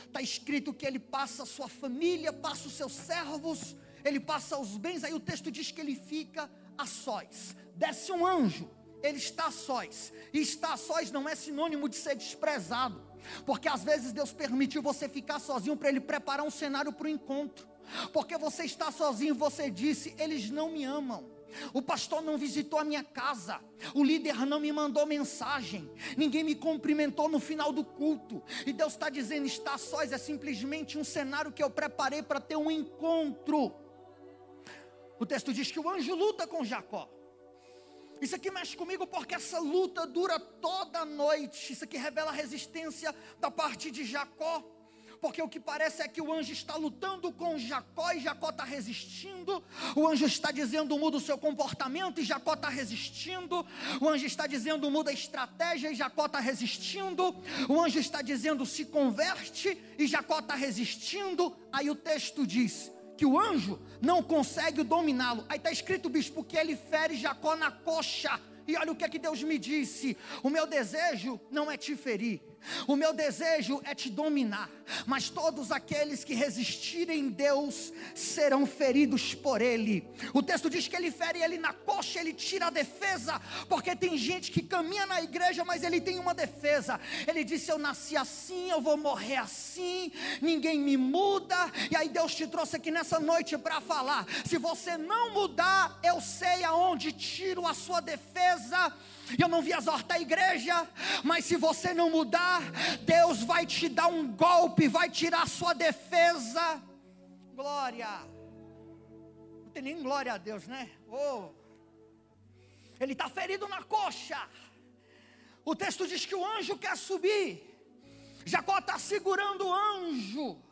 está 0.07 0.21
escrito 0.21 0.75
que 0.75 0.87
ele 0.87 0.99
passa 0.99 1.47
sua 1.47 1.69
família, 1.69 2.33
passa 2.33 2.69
os 2.69 2.75
seus 2.75 2.93
servos, 2.93 3.75
ele 4.05 4.21
passa 4.21 4.59
os 4.59 4.77
bens, 4.77 5.03
aí 5.03 5.15
o 5.15 5.21
texto 5.21 5.51
diz 5.51 5.71
que 5.71 5.81
ele 5.81 5.97
fica 5.97 6.51
a 6.77 6.87
sós. 6.87 7.57
Desce 7.75 8.13
um 8.13 8.27
anjo, 8.27 8.71
ele 9.03 9.17
está 9.19 9.47
a 9.47 9.51
sós. 9.51 10.13
E 10.33 10.41
estar 10.41 10.75
a 10.75 10.77
sós 10.77 11.11
não 11.11 11.27
é 11.27 11.35
sinônimo 11.35 11.89
de 11.89 11.97
ser 11.97 12.15
desprezado, 12.15 13.03
porque 13.47 13.67
às 13.67 13.83
vezes 13.83 14.13
Deus 14.13 14.33
permitiu 14.33 14.83
você 14.83 15.09
ficar 15.09 15.39
sozinho 15.39 15.77
para 15.77 15.89
ele 15.89 16.01
preparar 16.01 16.45
um 16.45 16.51
cenário 16.51 16.93
para 16.93 17.07
o 17.07 17.11
encontro. 17.11 17.67
Porque 18.13 18.37
você 18.37 18.65
está 18.65 18.91
sozinho, 18.91 19.35
você 19.35 19.71
disse: 19.71 20.15
eles 20.19 20.51
não 20.51 20.71
me 20.71 20.85
amam. 20.85 21.35
O 21.73 21.81
pastor 21.81 22.21
não 22.23 22.37
visitou 22.37 22.79
a 22.79 22.85
minha 22.85 23.05
casa, 23.05 23.61
o 23.95 24.03
líder 24.03 24.45
não 24.47 24.59
me 24.59 24.73
mandou 24.73 25.07
mensagem, 25.07 25.89
ninguém 26.17 26.43
me 26.43 26.55
cumprimentou 26.55 27.29
no 27.29 27.39
final 27.39 27.73
do 27.73 27.85
culto. 27.85 28.43
E 28.67 28.73
Deus 28.73 28.95
está 28.95 29.09
dizendo: 29.09 29.47
está 29.47 29.79
sós, 29.79 30.13
é 30.13 30.19
simplesmente 30.19 30.99
um 30.99 31.05
cenário 31.05 31.53
que 31.53 31.63
eu 31.63 31.71
preparei 31.71 32.23
para 32.23 32.41
ter 32.41 32.57
um 32.57 32.71
encontro. 32.71 33.73
O 35.19 35.25
texto 35.25 35.53
diz 35.53 35.71
que 35.71 35.79
o 35.79 35.89
anjo 35.89 36.15
luta 36.15 36.47
com 36.47 36.65
Jacó. 36.65 37.09
Isso 38.21 38.37
aqui 38.37 38.51
mexe 38.51 38.77
comigo 38.77 39.07
porque 39.07 39.35
essa 39.35 39.59
luta 39.59 40.07
dura 40.07 40.39
toda 40.39 41.01
a 41.01 41.05
noite. 41.05 41.73
Isso 41.73 41.85
aqui 41.85 41.97
revela 41.97 42.31
a 42.31 42.35
resistência 42.35 43.15
da 43.39 43.51
parte 43.51 43.91
de 43.91 44.05
Jacó 44.05 44.63
porque 45.25 45.41
o 45.41 45.49
que 45.49 45.59
parece 45.59 46.03
é 46.03 46.07
que 46.07 46.21
o 46.21 46.31
anjo 46.31 46.53
está 46.53 46.77
lutando 46.77 47.33
com 47.33 47.57
Jacó 47.57 48.13
e 48.13 48.21
Jacó 48.21 48.51
está 48.51 48.63
resistindo. 48.63 49.65
O 49.97 50.07
anjo 50.07 50.27
está 50.27 50.51
dizendo 50.51 50.99
muda 50.99 51.17
o 51.17 51.21
seu 51.21 51.39
comportamento 51.39 52.21
e 52.21 52.25
Jacó 52.25 52.53
está 52.53 52.69
resistindo. 52.69 53.65
O 54.03 54.07
anjo 54.07 54.27
está 54.27 54.47
dizendo 54.47 54.91
muda 54.91 55.11
a 55.11 55.15
estratégia 55.15 55.91
e 55.91 55.95
Jacó 55.95 56.27
está 56.27 56.41
resistindo. 56.41 57.35
O 57.71 57.81
anjo 57.81 57.99
está 57.99 58.21
dizendo 58.21 58.67
se 58.67 58.85
converte 58.85 59.83
e 59.99 60.07
Jacó 60.07 60.41
está 60.41 60.55
resistindo. 60.55 61.57
Aí 61.73 61.89
o 61.89 61.95
texto 61.95 62.47
diz 62.47 62.93
que 63.17 63.25
o 63.25 63.41
anjo 63.41 63.81
não 64.03 64.23
consegue 64.23 64.83
dominá-lo. 64.83 65.47
Aí 65.49 65.57
está 65.57 65.73
escrito, 65.73 66.11
bispo, 66.11 66.45
que 66.45 66.59
ele 66.59 66.77
fere 66.77 67.17
Jacó 67.17 67.57
na 67.57 67.71
coxa. 67.71 68.39
E 68.67 68.77
olha 68.77 68.93
o 68.93 68.97
que 68.97 69.05
é 69.05 69.09
que 69.09 69.19
Deus 69.19 69.43
me 69.43 69.59
disse: 69.59 70.19
o 70.43 70.51
meu 70.51 70.67
desejo 70.67 71.41
não 71.51 71.71
é 71.71 71.79
te 71.79 71.97
ferir 71.97 72.43
o 72.87 72.97
meu 72.97 73.13
desejo 73.13 73.81
é 73.85 73.95
te 73.95 74.11
dominar, 74.11 74.71
mas 75.07 75.29
todos 75.29 75.71
aqueles 75.71 76.25
que 76.25 76.35
resistirem 76.35 77.29
Deus 77.29 77.93
serão 78.15 78.67
feridos 78.67 79.35
por 79.35 79.61
Ele. 79.61 80.07
O 80.33 80.43
texto 80.43 80.69
diz 80.71 80.89
que 80.89 80.97
Ele 80.97 81.11
fere 81.11 81.43
ele 81.43 81.59
na 81.59 81.73
coxa, 81.73 82.21
Ele 82.21 82.33
tira 82.33 82.67
a 82.67 82.71
defesa, 82.71 83.41
porque 83.69 83.95
tem 83.97 84.17
gente 84.17 84.51
que 84.51 84.63
caminha 84.63 85.07
na 85.07 85.23
igreja, 85.23 85.65
mas 85.65 85.83
ele 85.83 86.01
tem 86.01 86.19
uma 86.19 86.35
defesa. 86.35 87.01
Ele 87.27 87.45
disse: 87.45 87.71
Eu 87.71 87.79
nasci 87.79 88.17
assim, 88.17 88.71
eu 88.71 88.81
vou 88.81 88.97
morrer 88.97 89.37
assim, 89.37 90.13
ninguém 90.41 90.79
me 90.79 90.97
muda. 90.97 91.57
E 91.91 91.97
aí 91.97 92.09
Deus 92.09 92.35
te 92.35 92.47
trouxe 92.47 92.77
aqui 92.77 92.91
nessa 92.91 93.19
noite 93.21 93.57
para 93.59 93.81
falar: 93.81 94.27
se 94.45 94.59
você 94.59 94.97
não 94.97 95.33
mudar, 95.33 95.99
eu 96.03 96.21
sei 96.21 96.65
aonde 96.65 97.13
tiro 97.13 97.67
a 97.67 97.75
sua 97.75 98.01
defesa 98.01 98.93
eu 99.39 99.49
não 99.49 99.63
vi 99.63 99.73
exortar 99.73 100.19
a 100.19 100.21
igreja, 100.21 100.87
mas 101.23 101.45
se 101.45 101.57
você 101.57 101.95
não 101.95 102.11
mudar, 102.11 102.54
Deus 103.03 103.43
vai 103.43 103.67
te 103.67 103.89
dar 103.89 104.07
um 104.07 104.31
golpe, 104.33 104.89
vai 104.89 105.11
tirar 105.11 105.43
a 105.43 105.47
sua 105.47 105.73
defesa. 105.73 106.83
Glória. 107.55 108.09
Não 109.65 109.71
tem 109.73 109.83
nem 109.83 110.03
glória 110.03 110.33
a 110.33 110.39
Deus, 110.39 110.67
né? 110.67 110.91
Oh. 111.09 111.51
Ele 113.01 113.13
está 113.13 113.29
ferido 113.29 113.69
na 113.69 113.83
coxa. 113.83 114.49
O 115.65 115.75
texto 115.75 116.07
diz 116.07 116.27
que 116.27 116.35
o 116.35 116.45
anjo 116.45 116.77
quer 116.77 116.97
subir. 116.97 117.63
Jacó 118.45 118.79
está 118.79 118.99
segurando 118.99 119.67
o 119.67 119.73
anjo. 119.73 120.64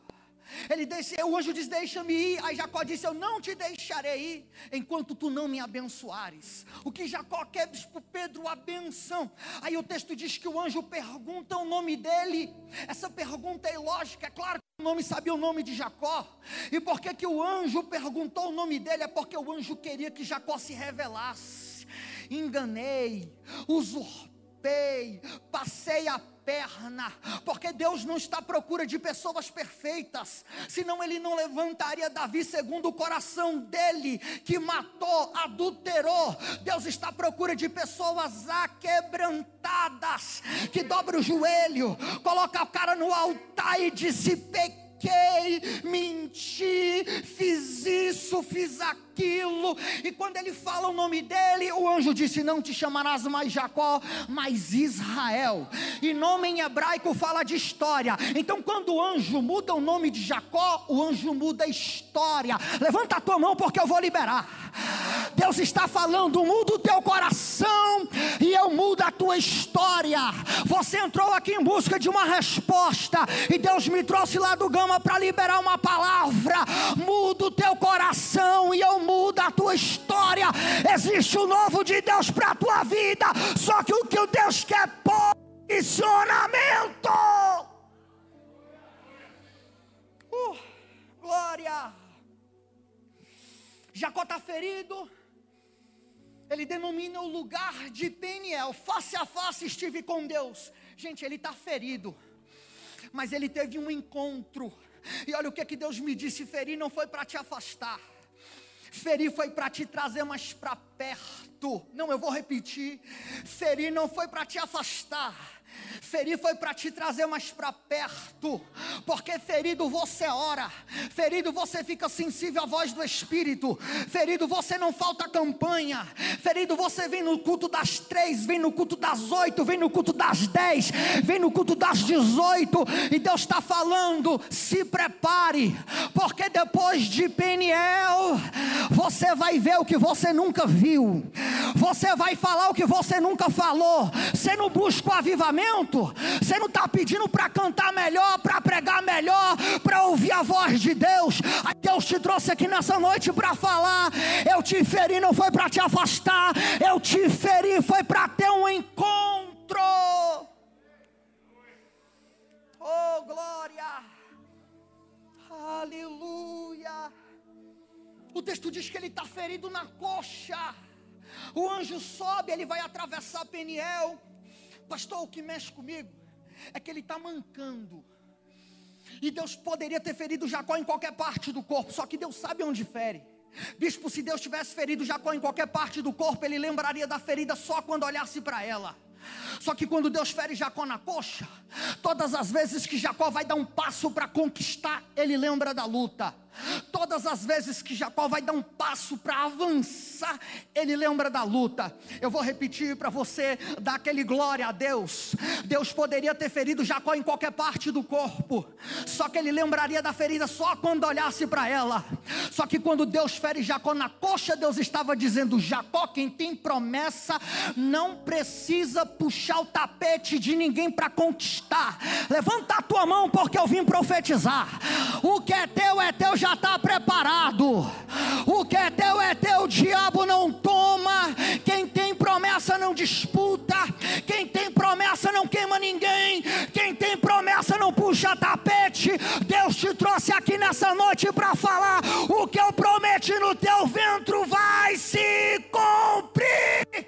Ele 0.69 0.87
disse, 0.87 1.17
o 1.23 1.37
anjo 1.37 1.53
diz: 1.53 1.69
Deixa-me 1.69 2.13
ir. 2.13 2.45
Aí 2.45 2.57
Jacó 2.57 2.83
disse: 2.83 3.07
Eu 3.07 3.15
não 3.15 3.41
te 3.41 3.55
deixarei 3.55 4.21
ir 4.21 4.51
enquanto 4.73 5.15
tu 5.15 5.31
não 5.31 5.49
me 5.49 5.61
abençoares. 5.61 6.67
O 6.85 6.93
que 6.93 7.07
Jacó 7.07 7.45
quer 7.45 7.67
diz 7.69 7.85
para 7.85 8.01
Pedro 8.01 8.47
a 8.49 8.55
benção. 8.55 9.31
Aí 9.61 9.77
o 9.77 9.83
texto 9.83 10.15
diz 10.15 10.39
que 10.39 10.49
o 10.49 10.61
anjo 10.61 10.83
pergunta 10.83 11.57
o 11.57 11.65
nome 11.65 11.97
dele. 11.97 12.53
Essa 12.89 13.09
pergunta 13.09 13.69
é 13.69 13.75
ilógica, 13.75 14.27
é 14.27 14.31
claro 14.31 14.61
que 14.61 14.83
o 14.83 14.85
nome 14.85 15.03
sabia 15.03 15.35
o 15.35 15.39
nome 15.39 15.63
de 15.63 15.75
Jacó. 15.75 16.27
E 16.71 16.81
por 16.81 17.01
que, 17.01 17.15
que 17.15 17.27
o 17.27 17.43
anjo 17.43 17.83
perguntou 17.85 18.49
o 18.49 18.53
nome 18.53 18.79
dele? 18.79 19.05
É 19.05 19.09
porque 19.09 19.37
o 19.37 19.53
anjo 19.53 19.77
queria 19.77 20.11
que 20.11 20.25
Jacó 20.25 20.59
se 20.59 20.73
revelasse. 20.73 21.87
Enganei, 22.31 23.33
usurpei, 23.69 25.21
passei 25.51 26.09
a 26.09 26.19
perna, 26.45 27.13
porque 27.45 27.73
Deus 27.73 28.05
não 28.05 28.17
está 28.17 28.39
à 28.39 28.43
procura 28.43 28.87
de 28.87 28.99
pessoas 28.99 29.51
perfeitas, 29.51 30.45
senão 30.69 31.03
Ele 31.03 31.19
não 31.19 31.35
levantaria 31.35 32.11
Davi 32.11 32.45
segundo 32.45 32.89
o 32.89 32.93
coração 32.93 33.59
dele, 33.59 34.19
que 34.19 34.59
matou, 34.59 35.33
adulterou. 35.35 36.37
Deus 36.63 36.87
está 36.87 37.09
à 37.09 37.13
procura 37.13 37.55
de 37.55 37.69
pessoas 37.69 38.49
aquebrantadas, 38.49 40.43
que 40.73 40.83
dobra 40.83 41.19
o 41.19 41.23
joelho, 41.23 41.97
coloca 42.23 42.63
o 42.63 42.67
cara 42.67 42.95
no 42.95 43.13
altar 43.13 43.81
e 43.81 43.91
disse: 43.91 44.37
pequei, 45.03 45.83
menti, 45.83 47.05
fiz 47.25 47.85
isso, 47.85 48.43
fiz 48.43 48.81
aquilo. 48.81 49.77
E 50.05 50.13
quando 50.13 50.37
ele 50.37 50.53
fala 50.53 50.89
o 50.89 50.93
nome 50.93 51.23
dele, 51.23 51.71
o 51.73 51.89
anjo 51.89 52.15
disse: 52.15 52.43
Não 52.43 52.63
te 52.63 52.73
chamarás 52.73 53.25
mais 53.25 53.53
Jacó, 53.53 54.01
mas 54.29 54.73
Israel. 54.73 55.69
E 56.01 56.15
nome 56.15 56.49
em 56.49 56.61
hebraico 56.61 57.13
fala 57.13 57.43
de 57.43 57.57
história. 57.57 58.17
Então, 58.37 58.63
quando 58.63 58.95
o 58.95 59.03
anjo 59.03 59.43
muda 59.43 59.75
o 59.75 59.81
nome 59.81 60.11
de 60.11 60.23
Jacó, 60.23 60.85
o 60.89 61.03
anjo 61.03 61.35
muda 61.35 61.65
a 61.65 61.69
história. 61.69 62.57
Levanta 62.81 63.17
a 63.17 63.21
tua 63.21 63.39
mão 63.39 63.57
porque 63.57 63.81
eu 63.81 63.87
vou 63.87 63.99
liberar. 63.99 64.63
Deus 65.35 65.59
está 65.59 65.89
falando, 65.89 66.45
muda 66.45 66.75
o 66.75 66.79
teu 66.79 67.01
coração 67.03 68.09
e 68.41 68.53
eu 68.53 68.71
mudo 68.71 69.03
a 69.03 69.11
tua 69.11 69.37
história. 69.37 70.21
Você 70.67 70.99
entrou 70.99 71.33
aqui 71.33 71.53
em 71.53 71.63
busca 71.63 71.99
de 71.99 72.09
uma 72.09 72.25
resposta 72.25 73.19
e 73.53 73.59
Deus 73.59 73.89
me 73.89 74.03
trouxe 74.03 74.39
lá 74.39 74.55
do 74.55 74.69
Gama 74.69 75.01
para 75.01 75.19
liberar 75.19 75.59
uma 75.59 75.79
palavra. 75.79 76.57
Muda 76.97 77.47
o 77.47 77.51
teu 77.51 77.75
coração 77.77 78.75
e 78.75 78.81
eu 78.81 79.01
muda 79.01 79.45
a 79.45 79.51
tua 79.51 79.75
história. 79.75 80.47
Existe 80.95 81.39
o 81.39 81.47
novo 81.47 81.83
de 81.85 82.01
Deus 82.01 82.31
para 82.31 82.51
a 82.51 82.55
tua 82.55 82.85
vida. 82.85 83.27
Só 83.57 83.83
que 83.83 83.95
o 83.95 84.05
que 84.05 84.19
o 84.19 84.27
Deus 84.27 84.65
quer 84.65 84.83
é 84.83 84.87
posicionamento. 85.69 87.09
Uh, 90.33 90.57
glória. 91.21 91.93
Jacó 93.93 94.23
está 94.23 94.41
ferido. 94.41 95.11
Ele 96.53 96.67
denomina 96.67 97.21
o 97.21 97.27
lugar 97.27 97.91
de 97.91 98.11
Peniel. 98.11 98.73
Face 98.73 99.17
a 99.17 99.25
face 99.25 99.67
estive 99.67 100.03
com 100.03 100.27
Deus. 100.27 100.73
Gente, 100.97 101.25
ele 101.25 101.37
está 101.37 101.53
ferido. 101.53 102.17
Mas 103.13 103.33
ele 103.33 103.49
teve 103.49 103.79
um 103.79 103.91
encontro. 103.91 104.73
E 105.27 105.35
olha 105.35 105.49
o 105.49 105.53
que, 105.53 105.65
que 105.65 105.77
Deus 105.77 105.99
me 105.99 106.15
disse: 106.15 106.47
ferir 106.47 106.77
não 106.77 106.91
foi 106.91 107.07
para 107.07 107.25
te 107.25 107.37
afastar. 107.37 108.01
Ferir 108.93 109.33
foi 109.33 109.49
para 109.49 109.71
te 109.71 109.87
trazer 109.87 110.23
mais 110.23 110.53
para 110.53 110.77
perto. 110.77 111.83
Não, 111.95 112.13
eu 112.13 112.19
vou 112.19 112.31
repetir. 112.31 113.01
Ferir 113.43 113.91
não 113.91 114.07
foi 114.07 114.29
para 114.29 114.45
te 114.45 114.59
afastar. 114.59 115.35
Ferir 116.01 116.39
foi 116.39 116.55
para 116.55 116.75
te 116.75 116.91
trazer 116.91 117.27
mais 117.27 117.51
para 117.51 117.73
perto, 117.73 118.61
porque 119.07 119.39
ferido 119.39 119.89
você 119.89 120.27
ora, 120.27 120.71
ferido 121.11 121.53
você 121.53 121.83
fica 121.83 122.09
sensível 122.09 122.63
à 122.63 122.67
voz 122.67 122.93
do 122.93 123.03
Espírito, 123.03 123.79
ferido 124.09 124.47
você 124.47 124.77
não 124.77 124.93
falta 124.93 125.29
campanha, 125.29 126.07
ferido 126.43 126.77
você 126.77 127.09
vem 127.09 127.23
no 127.23 127.39
culto 127.39 127.69
das 127.69 127.99
três, 127.99 128.45
vem 128.45 128.59
no 128.59 128.73
culto 128.73 128.97
das 128.97 129.31
oito, 129.31 129.65
vem 129.65 129.79
no 129.79 129.89
culto 129.89 130.13
das 130.13 130.47
dez, 130.49 130.91
vem 131.23 131.39
no 131.39 131.51
culto 131.51 131.75
das 131.75 132.03
dezoito, 132.03 132.85
e 133.11 133.19
Deus 133.19 133.41
está 133.43 133.61
falando: 133.61 134.41
se 134.51 134.85
prepare, 134.85 135.75
porque 136.13 136.49
depois 136.49 136.82
de 137.01 137.29
Peniel, 137.29 138.41
você 138.91 139.35
vai 139.35 139.59
ver 139.59 139.79
o 139.79 139.85
que 139.85 139.97
você 139.97 140.33
nunca 140.33 140.67
viu, 140.67 141.25
você 141.75 142.15
vai 142.17 142.37
falar 142.37 142.71
o 142.71 142.75
que 142.75 142.85
você 142.85 143.21
nunca 143.21 143.49
falou, 143.51 144.11
você 144.33 144.55
não 144.57 144.69
busca 144.69 145.11
o 145.11 145.13
avivamento 145.13 146.13
você 146.41 146.59
não 146.59 146.67
está 146.67 146.87
pedindo 146.89 147.29
para 147.29 147.49
cantar 147.49 147.93
melhor, 147.93 148.39
para 148.39 148.61
pregar 148.61 149.03
melhor, 149.03 149.57
para 149.83 150.05
ouvir 150.05 150.33
a 150.33 150.43
voz 150.43 150.81
de 150.81 150.95
Deus. 150.95 151.41
Deus 151.81 152.05
te 152.05 152.19
trouxe 152.19 152.53
aqui 152.53 152.69
nessa 152.69 152.99
noite 152.99 153.33
para 153.33 153.55
falar. 153.55 154.11
Eu 154.51 154.63
te 154.63 154.85
feri, 154.85 155.21
não 155.21 155.33
foi 155.33 155.51
para 155.51 155.69
te 155.69 155.81
afastar. 155.81 156.53
Eu 156.85 157.01
te 157.01 157.29
feri, 157.29 157.81
foi 157.83 158.03
para 158.03 158.29
ter 158.29 158.51
um 158.51 158.69
encontro. 158.69 159.81
Oh, 162.81 163.23
glória! 163.25 164.12
Aleluia! 165.53 167.13
O 168.35 168.43
texto 168.43 168.71
diz 168.71 168.89
que 168.89 168.97
ele 168.97 169.09
está 169.09 169.25
ferido 169.25 169.69
na 169.69 169.87
coxa. 169.87 170.75
O 171.55 171.69
anjo 171.69 172.01
sobe, 172.01 172.53
ele 172.53 172.65
vai 172.65 172.81
atravessar 172.81 173.45
Peniel. 173.47 174.21
Pastor, 174.89 175.23
o 175.23 175.29
que 175.29 175.43
mexe 175.43 175.71
comigo 175.71 176.11
é 176.73 176.81
que 176.81 176.91
ele 176.91 177.01
está 177.01 177.19
mancando. 177.19 178.05
E 179.21 179.31
Deus 179.31 179.55
poderia 179.55 180.01
ter 180.01 180.15
ferido 180.15 180.49
Jacó 180.49 180.77
em 180.77 180.85
qualquer 180.85 181.13
parte 181.13 181.53
do 181.53 181.63
corpo, 181.63 181.93
só 181.93 182.07
que 182.07 182.17
Deus 182.17 182.37
sabe 182.37 182.63
onde 182.63 182.85
fere. 182.85 183.23
Bispo, 183.79 184.09
se 184.09 184.23
Deus 184.23 184.41
tivesse 184.41 184.75
ferido 184.75 185.05
Jacó 185.05 185.33
em 185.33 185.41
qualquer 185.41 185.67
parte 185.67 186.01
do 186.01 186.13
corpo, 186.13 186.45
ele 186.45 186.59
lembraria 186.59 187.07
da 187.07 187.19
ferida 187.19 187.55
só 187.55 187.83
quando 187.83 188.05
olhasse 188.05 188.41
para 188.41 188.65
ela. 188.65 188.97
Só 189.61 189.75
que 189.75 189.87
quando 189.87 190.11
Deus 190.11 190.31
fere 190.31 190.55
Jacó 190.55 190.85
na 190.85 190.99
coxa, 190.99 191.49
todas 192.03 192.35
as 192.35 192.51
vezes 192.51 192.87
que 192.87 192.99
Jacó 192.99 193.31
vai 193.31 193.45
dar 193.45 193.55
um 193.55 193.65
passo 193.65 194.11
para 194.11 194.27
conquistar, 194.29 195.03
ele 195.17 195.37
lembra 195.37 195.73
da 195.73 195.85
luta. 195.85 196.35
Todas 196.91 197.27
as 197.27 197.45
vezes 197.45 197.83
que 197.83 197.95
Jacó 197.95 198.29
vai 198.29 198.43
dar 198.43 198.53
um 198.53 198.63
passo 198.63 199.17
para 199.17 199.45
avançar, 199.45 200.39
ele 200.75 200.95
lembra 200.97 201.31
da 201.31 201.43
luta. 201.43 201.95
Eu 202.21 202.31
vou 202.31 202.43
repetir 202.43 202.97
para 202.97 203.11
você, 203.11 203.59
dar 203.81 203.97
aquele 203.97 204.23
glória 204.25 204.67
a 204.67 204.73
Deus. 204.73 205.35
Deus 205.65 205.93
poderia 205.93 206.35
ter 206.35 206.49
ferido 206.49 206.85
Jacó 206.85 207.15
em 207.15 207.23
qualquer 207.23 207.53
parte 207.53 207.91
do 207.91 208.03
corpo, 208.03 208.67
só 209.07 209.29
que 209.29 209.39
ele 209.39 209.53
lembraria 209.53 210.03
da 210.03 210.13
ferida 210.13 210.47
só 210.47 210.77
quando 210.77 211.05
olhasse 211.05 211.47
para 211.47 211.69
ela. 211.69 212.05
Só 212.51 212.67
que 212.67 212.79
quando 212.79 213.07
Deus 213.07 213.37
fere 213.37 213.63
Jacó 213.63 213.95
na 213.95 214.09
coxa, 214.09 214.57
Deus 214.57 214.77
estava 214.77 215.17
dizendo: 215.17 215.59
Jacó, 215.59 216.07
quem 216.07 216.29
tem 216.29 216.55
promessa, 216.55 217.41
não 217.77 218.17
precisa 218.17 219.05
puxar 219.05 219.61
o 219.61 219.67
tapete 219.67 220.39
de 220.39 220.55
ninguém 220.55 220.91
para 220.91 221.09
conquistar. 221.11 221.99
Levanta 222.29 222.75
a 222.75 222.83
tua 222.83 223.07
mão, 223.07 223.29
porque 223.29 223.59
eu 223.59 223.67
vim 223.67 223.85
profetizar. 223.85 224.69
O 225.23 225.41
que 225.41 225.53
é 225.53 225.67
teu 225.67 226.01
é 226.01 226.13
teu, 226.13 226.37
já 226.43 226.55
está 226.55 226.77
preparado. 226.77 227.89
O 228.47 228.65
que 228.65 228.77
é 228.77 228.91
teu 228.91 229.21
é 229.21 229.33
teu, 229.33 229.63
o 229.63 229.69
diabo 229.69 230.27
não 230.27 230.53
toma. 230.53 231.33
Quem 231.65 231.87
tem 231.87 232.13
promessa 232.13 232.77
não 232.77 232.93
disputa. 232.93 233.77
Quem 234.27 234.49
tem 234.49 234.69
promessa 234.73 235.31
não 235.31 235.47
queima 235.47 235.79
ninguém. 235.79 236.43
Quem 236.73 236.97
tem 236.97 237.17
promessa 237.17 237.79
não 237.79 237.93
puxa 237.93 238.35
tapete. 238.35 239.13
Deus 239.47 239.77
te 239.77 239.95
trouxe 239.95 240.33
aqui 240.33 240.59
nessa 240.59 240.93
noite 240.97 241.33
para 241.33 241.55
falar: 241.55 242.01
o 242.29 242.49
que 242.49 242.59
eu 242.59 242.73
prometi 242.73 243.39
no 243.39 243.55
teu 243.55 243.87
ventre 243.87 244.45
vai 244.47 244.97
se 244.97 245.61
cumprir. 245.71 247.07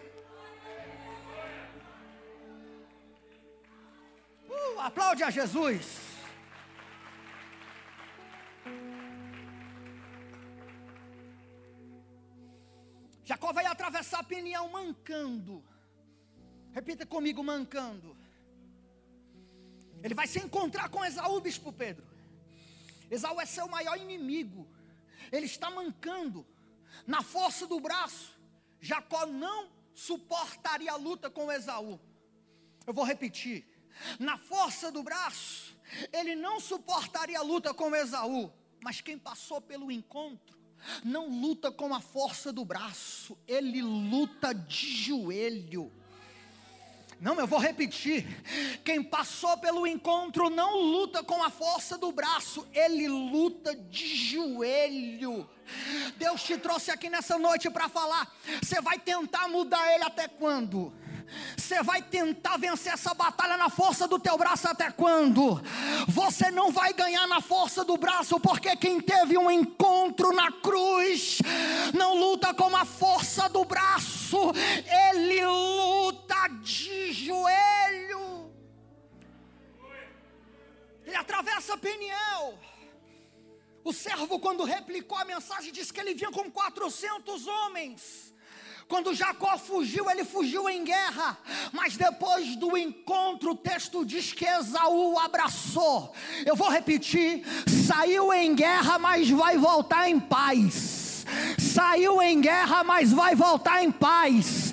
Uh, 4.49 4.81
aplaude 4.81 5.25
a 5.25 5.31
Jesus. 5.31 6.14
Jacó 13.25 13.53
vai 13.53 13.65
atravessar 13.65 14.23
Peniel 14.25 14.69
mancando. 14.69 15.65
Repita 16.73 17.07
comigo, 17.07 17.43
mancando. 17.43 18.17
Ele 20.03 20.15
vai 20.15 20.27
se 20.27 20.39
encontrar 20.39 20.91
com 20.91 21.05
Esaú, 21.05 21.41
bispo 21.41 21.73
Pedro. 21.73 22.07
Esaú 23.11 23.41
é 23.41 23.47
seu 23.47 23.67
maior 23.67 23.97
inimigo. 23.97 24.69
Ele 25.33 25.47
está 25.47 25.71
mancando. 25.71 26.47
Na 27.07 27.23
força 27.23 27.67
do 27.67 27.81
braço. 27.81 28.39
Jacó 28.81 29.25
não 29.25 29.71
suportaria 29.95 30.93
a 30.93 30.97
luta 30.97 31.31
com 31.31 31.51
Esaú. 31.51 31.99
Eu 32.87 32.93
vou 32.93 33.05
repetir. 33.05 33.67
Na 34.19 34.37
força 34.37 34.93
do 34.93 35.03
braço, 35.03 35.75
ele 36.13 36.35
não 36.35 36.61
suportaria 36.61 37.39
a 37.39 37.43
luta 37.43 37.73
com 37.73 37.97
Esaú. 37.97 38.53
Mas 38.83 39.01
quem 39.01 39.19
passou 39.19 39.61
pelo 39.63 39.91
encontro 39.91 40.54
não 41.05 41.29
luta 41.29 41.71
com 41.71 41.95
a 41.95 42.01
força 42.01 42.53
do 42.53 42.65
braço, 42.65 43.37
ele 43.47 43.83
luta 43.83 44.55
de 44.55 44.87
joelho. 44.87 45.93
Não, 47.21 47.39
eu 47.41 47.47
vou 47.47 47.59
repetir. 47.59 48.27
Quem 48.85 49.03
passou 49.03 49.57
pelo 49.59 49.87
encontro 49.87 50.51
não 50.51 50.79
luta 50.79 51.23
com 51.23 51.43
a 51.43 51.49
força 51.49 51.97
do 51.97 52.13
braço, 52.13 52.67
ele 52.73 53.09
luta 53.09 53.75
de 53.75 54.15
joelho. 54.15 55.49
Deus 56.17 56.43
te 56.43 56.59
trouxe 56.59 56.91
aqui 56.91 57.09
nessa 57.09 57.39
noite 57.39 57.71
para 57.71 57.89
falar. 57.89 58.31
Você 58.63 58.81
vai 58.81 58.99
tentar 58.99 59.49
mudar 59.49 59.95
ele 59.95 60.05
até 60.05 60.29
quando? 60.29 60.93
Você 61.65 61.83
vai 61.83 62.03
tentar 62.03 62.59
vencer 62.59 62.93
essa 62.93 63.15
batalha 63.15 63.57
na 63.57 63.71
força 63.71 64.07
do 64.07 64.19
teu 64.19 64.37
braço 64.37 64.69
até 64.69 64.91
quando? 64.91 65.63
Você 66.07 66.51
não 66.51 66.71
vai 66.71 66.93
ganhar 66.93 67.27
na 67.27 67.41
força 67.41 67.83
do 67.83 67.97
braço, 67.97 68.39
porque 68.39 68.77
quem 68.77 69.01
teve 69.01 69.39
um 69.39 69.51
encontro 69.51 70.31
na 70.35 70.53
cruz 70.53 71.39
não 71.95 72.19
luta 72.19 72.53
com 72.53 72.77
a 72.77 72.85
força 72.85 73.49
do 73.49 73.65
braço, 73.65 74.37
ele 75.09 75.43
luta 75.47 76.49
de 76.61 77.15
joelho. 77.15 78.53
Ele 81.07 81.17
atravessa 81.17 81.79
Peniel. 81.79 82.59
O 83.83 83.91
servo, 83.91 84.39
quando 84.39 84.65
replicou 84.65 85.17
a 85.17 85.25
mensagem, 85.25 85.73
disse 85.73 85.95
que 85.95 86.01
ele 86.01 86.13
vinha 86.13 86.31
com 86.31 86.51
400 86.51 87.47
homens. 87.47 88.34
Quando 88.89 89.15
Jacó 89.15 89.57
fugiu, 89.59 90.11
ele 90.11 90.25
fugiu 90.25 90.69
em 90.69 90.85
guerra, 90.85 91.37
mas 91.73 91.97
depois 91.97 92.55
do 92.57 92.77
encontro, 92.77 93.53
o 93.53 93.57
texto 93.57 94.05
diz 94.05 94.33
que 94.33 94.45
Esaú 94.45 95.15
o 95.15 95.19
abraçou. 95.19 96.15
Eu 96.45 96.55
vou 96.55 96.69
repetir: 96.69 97.45
saiu 97.87 98.33
em 98.33 98.55
guerra, 98.55 98.99
mas 98.99 99.29
vai 99.31 99.59
voltar 99.59 100.09
em 100.09 100.21
paz. 100.21 101.27
Saiu 101.59 102.23
em 102.23 102.41
guerra, 102.41 102.85
mas 102.85 103.13
vai 103.13 103.35
voltar 103.35 103.83
em 103.83 103.91
paz. 103.91 104.64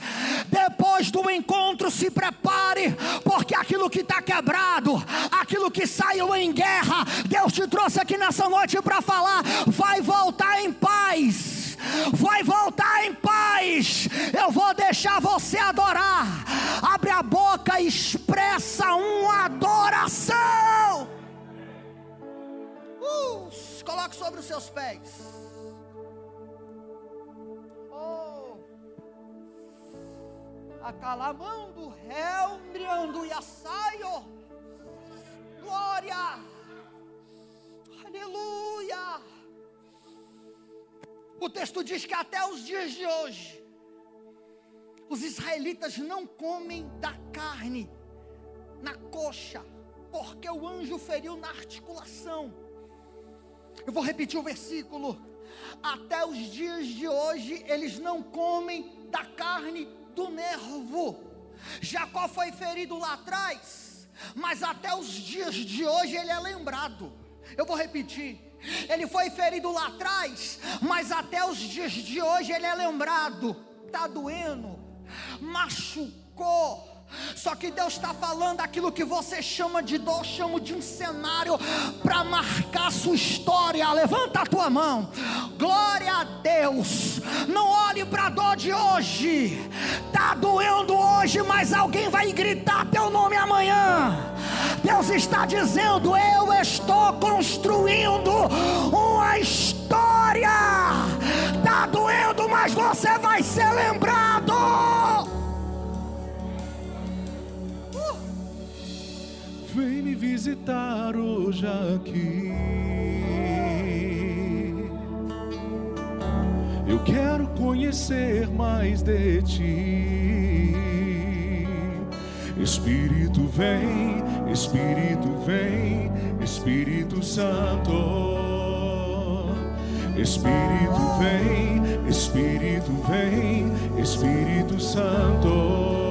Depois 0.48 1.12
do 1.12 1.30
encontro, 1.30 1.90
se 1.90 2.10
prepare, 2.12 2.96
porque 3.24 3.56
aquilo 3.56 3.90
que 3.90 4.02
está 4.02 4.22
quebrado, 4.22 5.04
aquilo 5.32 5.72
que 5.72 5.88
saiu 5.88 6.36
em 6.36 6.52
guerra, 6.52 7.06
Deus 7.26 7.54
te 7.54 7.68
trouxe 7.68 8.00
aqui 8.00 8.18
nessa 8.18 8.50
noite 8.50 8.82
para 8.82 9.02
falar, 9.02 9.44
vai 9.68 10.02
voltar 10.02 10.62
em 10.62 10.72
paz 10.72 11.62
vai 12.14 12.44
voltar 12.44 13.06
em 13.06 13.14
paz. 13.14 14.08
Eu 14.38 14.52
vou 14.52 14.74
deixar 14.74 15.20
você 15.20 15.58
adorar. 15.58 16.26
Abre 16.82 17.10
a 17.10 17.24
boca 17.24 17.80
e 17.80 17.88
expressa 17.88 18.94
uma 18.94 19.46
adoração. 19.46 21.08
Uh, 23.02 23.50
coloque 23.84 24.16
sobre 24.16 24.40
os 24.40 24.46
seus 24.46 24.70
pés. 24.70 25.41
Acalamando, 30.84 31.90
réu, 32.08 32.60
mriando 32.72 33.26
e 33.26 33.32
assaio. 33.32 34.26
Glória. 35.62 36.40
Aleluia. 38.04 39.22
O 41.40 41.50
texto 41.50 41.84
diz 41.84 42.06
que 42.06 42.14
até 42.14 42.46
os 42.48 42.66
dias 42.66 42.92
de 42.92 43.06
hoje, 43.06 43.64
os 45.10 45.22
israelitas 45.22 45.98
não 45.98 46.26
comem 46.26 46.88
da 47.00 47.14
carne 47.32 47.90
na 48.82 48.96
coxa, 48.96 49.64
porque 50.12 50.50
o 50.50 50.68
anjo 50.68 50.98
feriu 50.98 51.36
na 51.38 51.50
articulação. 51.50 52.54
Eu 53.86 53.94
vou 53.94 54.04
repetir 54.04 54.40
o 54.40 54.44
versículo. 54.44 55.22
Até 55.82 56.26
os 56.26 56.38
dias 56.38 56.88
de 56.88 57.08
hoje, 57.08 57.64
eles 57.68 58.00
não 58.00 58.24
comem 58.24 59.08
da 59.10 59.26
carne 59.26 59.88
do 60.16 60.30
nervo. 60.30 61.32
Jacó 61.82 62.28
foi 62.28 62.52
ferido 62.52 62.98
lá 62.98 63.14
atrás, 63.14 64.08
mas 64.36 64.64
até 64.64 64.96
os 64.96 65.08
dias 65.08 65.56
de 65.56 65.86
hoje 65.86 66.16
ele 66.16 66.32
é 66.32 66.40
lembrado. 66.40 67.14
Eu 67.58 67.66
vou 67.66 67.76
repetir. 67.76 68.40
Ele 68.90 69.08
foi 69.08 69.30
ferido 69.32 69.72
lá 69.72 69.88
atrás, 69.88 70.60
mas 70.82 71.12
até 71.12 71.44
os 71.44 71.58
dias 71.58 71.92
de 71.92 72.22
hoje 72.22 72.52
ele 72.52 72.66
é 72.66 72.76
lembrado. 72.76 73.56
Está 73.88 74.08
doendo, 74.08 74.80
machucou. 75.40 76.91
Só 77.36 77.56
que 77.56 77.72
Deus 77.72 77.94
está 77.94 78.14
falando 78.14 78.62
aquilo 78.62 78.92
que 78.92 79.04
você 79.04 79.42
chama 79.42 79.82
de 79.82 79.98
dor, 79.98 80.26
chamo 80.26 80.60
de 80.60 80.74
um 80.74 80.82
cenário 80.82 81.58
para 82.04 82.24
marcar 82.24 82.92
sua 82.92 83.16
história. 83.16 83.92
Levanta 83.94 84.42
a 84.42 84.46
tua 84.46 84.70
mão, 84.70 85.10
glória 85.58 86.14
a 86.14 86.24
Deus. 86.24 87.20
Não 87.48 87.68
olhe 87.68 88.06
para 88.06 88.28
a 88.28 88.30
dor 88.30 88.56
de 88.56 88.74
hoje, 88.74 89.70
está 90.08 90.34
doendo 90.36 90.96
hoje, 90.96 91.42
mas 91.44 91.74
alguém 91.74 92.10
vai 92.10 92.32
gritar 92.32 92.86
teu 92.86 93.10
nome 93.10 93.36
amanhã. 93.36 94.32
Deus 94.84 95.10
está 95.10 95.46
dizendo: 95.46 96.16
Eu 96.16 96.54
estou 96.54 97.14
construindo 97.14 98.32
uma 98.92 99.38
história. 99.40 100.50
Está 101.56 101.86
doendo, 101.86 102.50
mas 102.50 102.74
você 102.74 103.18
vai 103.20 103.44
ser 103.44 103.70
lembrado. 103.72 104.54
Vem 109.74 110.02
me 110.02 110.14
visitar 110.16 111.16
hoje 111.16 111.66
aqui. 111.66 112.52
Eu 116.86 117.00
quero 117.06 117.48
conhecer 117.58 118.50
mais 118.50 119.02
de 119.02 119.42
ti. 119.44 120.12
Espírito 122.62 123.48
vem, 123.48 124.22
Espírito 124.52 125.30
vem, 125.46 126.12
Espírito 126.44 127.24
Santo. 127.24 127.92
Espírito 130.18 131.02
vem, 131.18 132.10
Espírito 132.10 132.92
vem, 133.08 133.72
Espírito 133.98 134.82
Santo. 134.82 136.11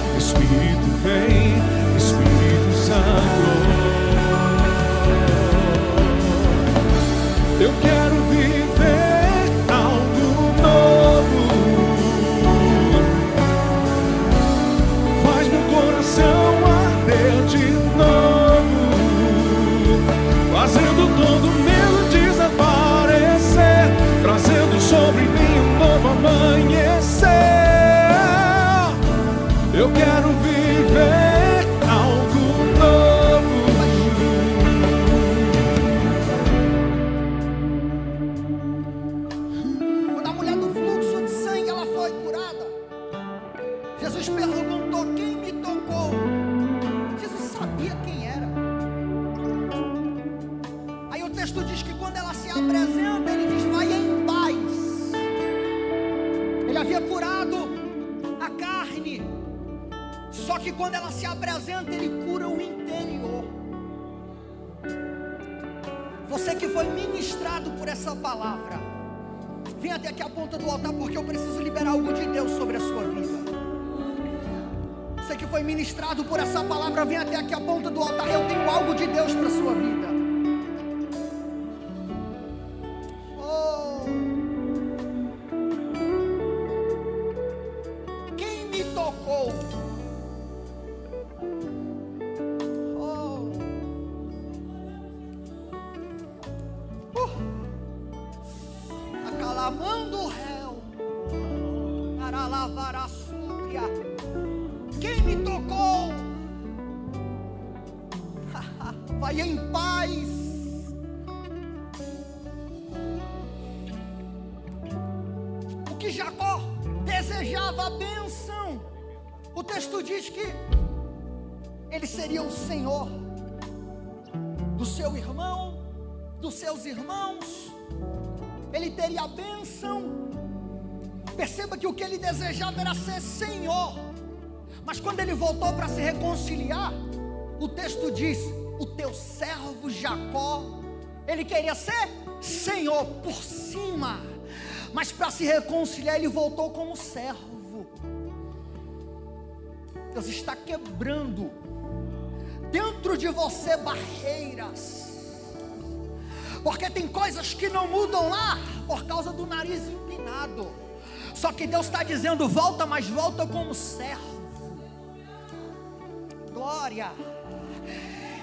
Espírito 0.31 0.87
vem, 1.03 1.70
essa 68.01 68.15
palavra, 68.15 68.79
vem 69.79 69.91
até 69.91 70.09
aqui 70.09 70.23
a 70.23 70.29
ponta 70.29 70.57
do 70.57 70.67
altar 70.67 70.91
porque 70.91 71.15
eu 71.15 71.23
preciso 71.23 71.61
liberar 71.61 71.91
algo 71.91 72.11
de 72.11 72.25
Deus 72.25 72.49
sobre 72.53 72.77
a 72.77 72.79
sua 72.79 73.03
vida. 73.03 73.51
Você 75.17 75.35
que 75.35 75.45
foi 75.45 75.61
ministrado 75.61 76.25
por 76.25 76.39
essa 76.39 76.63
palavra, 76.63 77.05
vem 77.05 77.17
até 77.17 77.35
aqui 77.35 77.53
a 77.53 77.59
ponta 77.59 77.91
do 77.91 78.01
altar. 78.01 78.27
Eu 78.27 78.47
tenho 78.47 78.67
algo 78.67 78.95
de 78.95 79.05
Deus 79.05 79.35
para 79.35 79.45
a 79.45 79.51
sua 79.51 79.73
vida. 79.75 80.00
Reconciliar, 145.71 146.17
ele 146.17 146.27
voltou 146.27 146.69
como 146.71 146.97
servo. 146.97 147.87
Deus 150.13 150.27
está 150.27 150.53
quebrando 150.53 151.49
dentro 152.69 153.17
de 153.17 153.29
você 153.29 153.77
barreiras. 153.77 155.09
Porque 156.61 156.89
tem 156.89 157.07
coisas 157.07 157.53
que 157.53 157.69
não 157.69 157.87
mudam 157.87 158.29
lá 158.29 158.57
por 158.85 159.05
causa 159.05 159.31
do 159.31 159.47
nariz 159.47 159.87
empinado. 159.87 160.69
Só 161.33 161.53
que 161.53 161.65
Deus 161.65 161.85
está 161.85 162.03
dizendo: 162.03 162.47
volta, 162.49 162.85
mas 162.85 163.07
volta 163.07 163.47
como 163.47 163.73
servo. 163.73 164.77
Glória. 166.53 167.11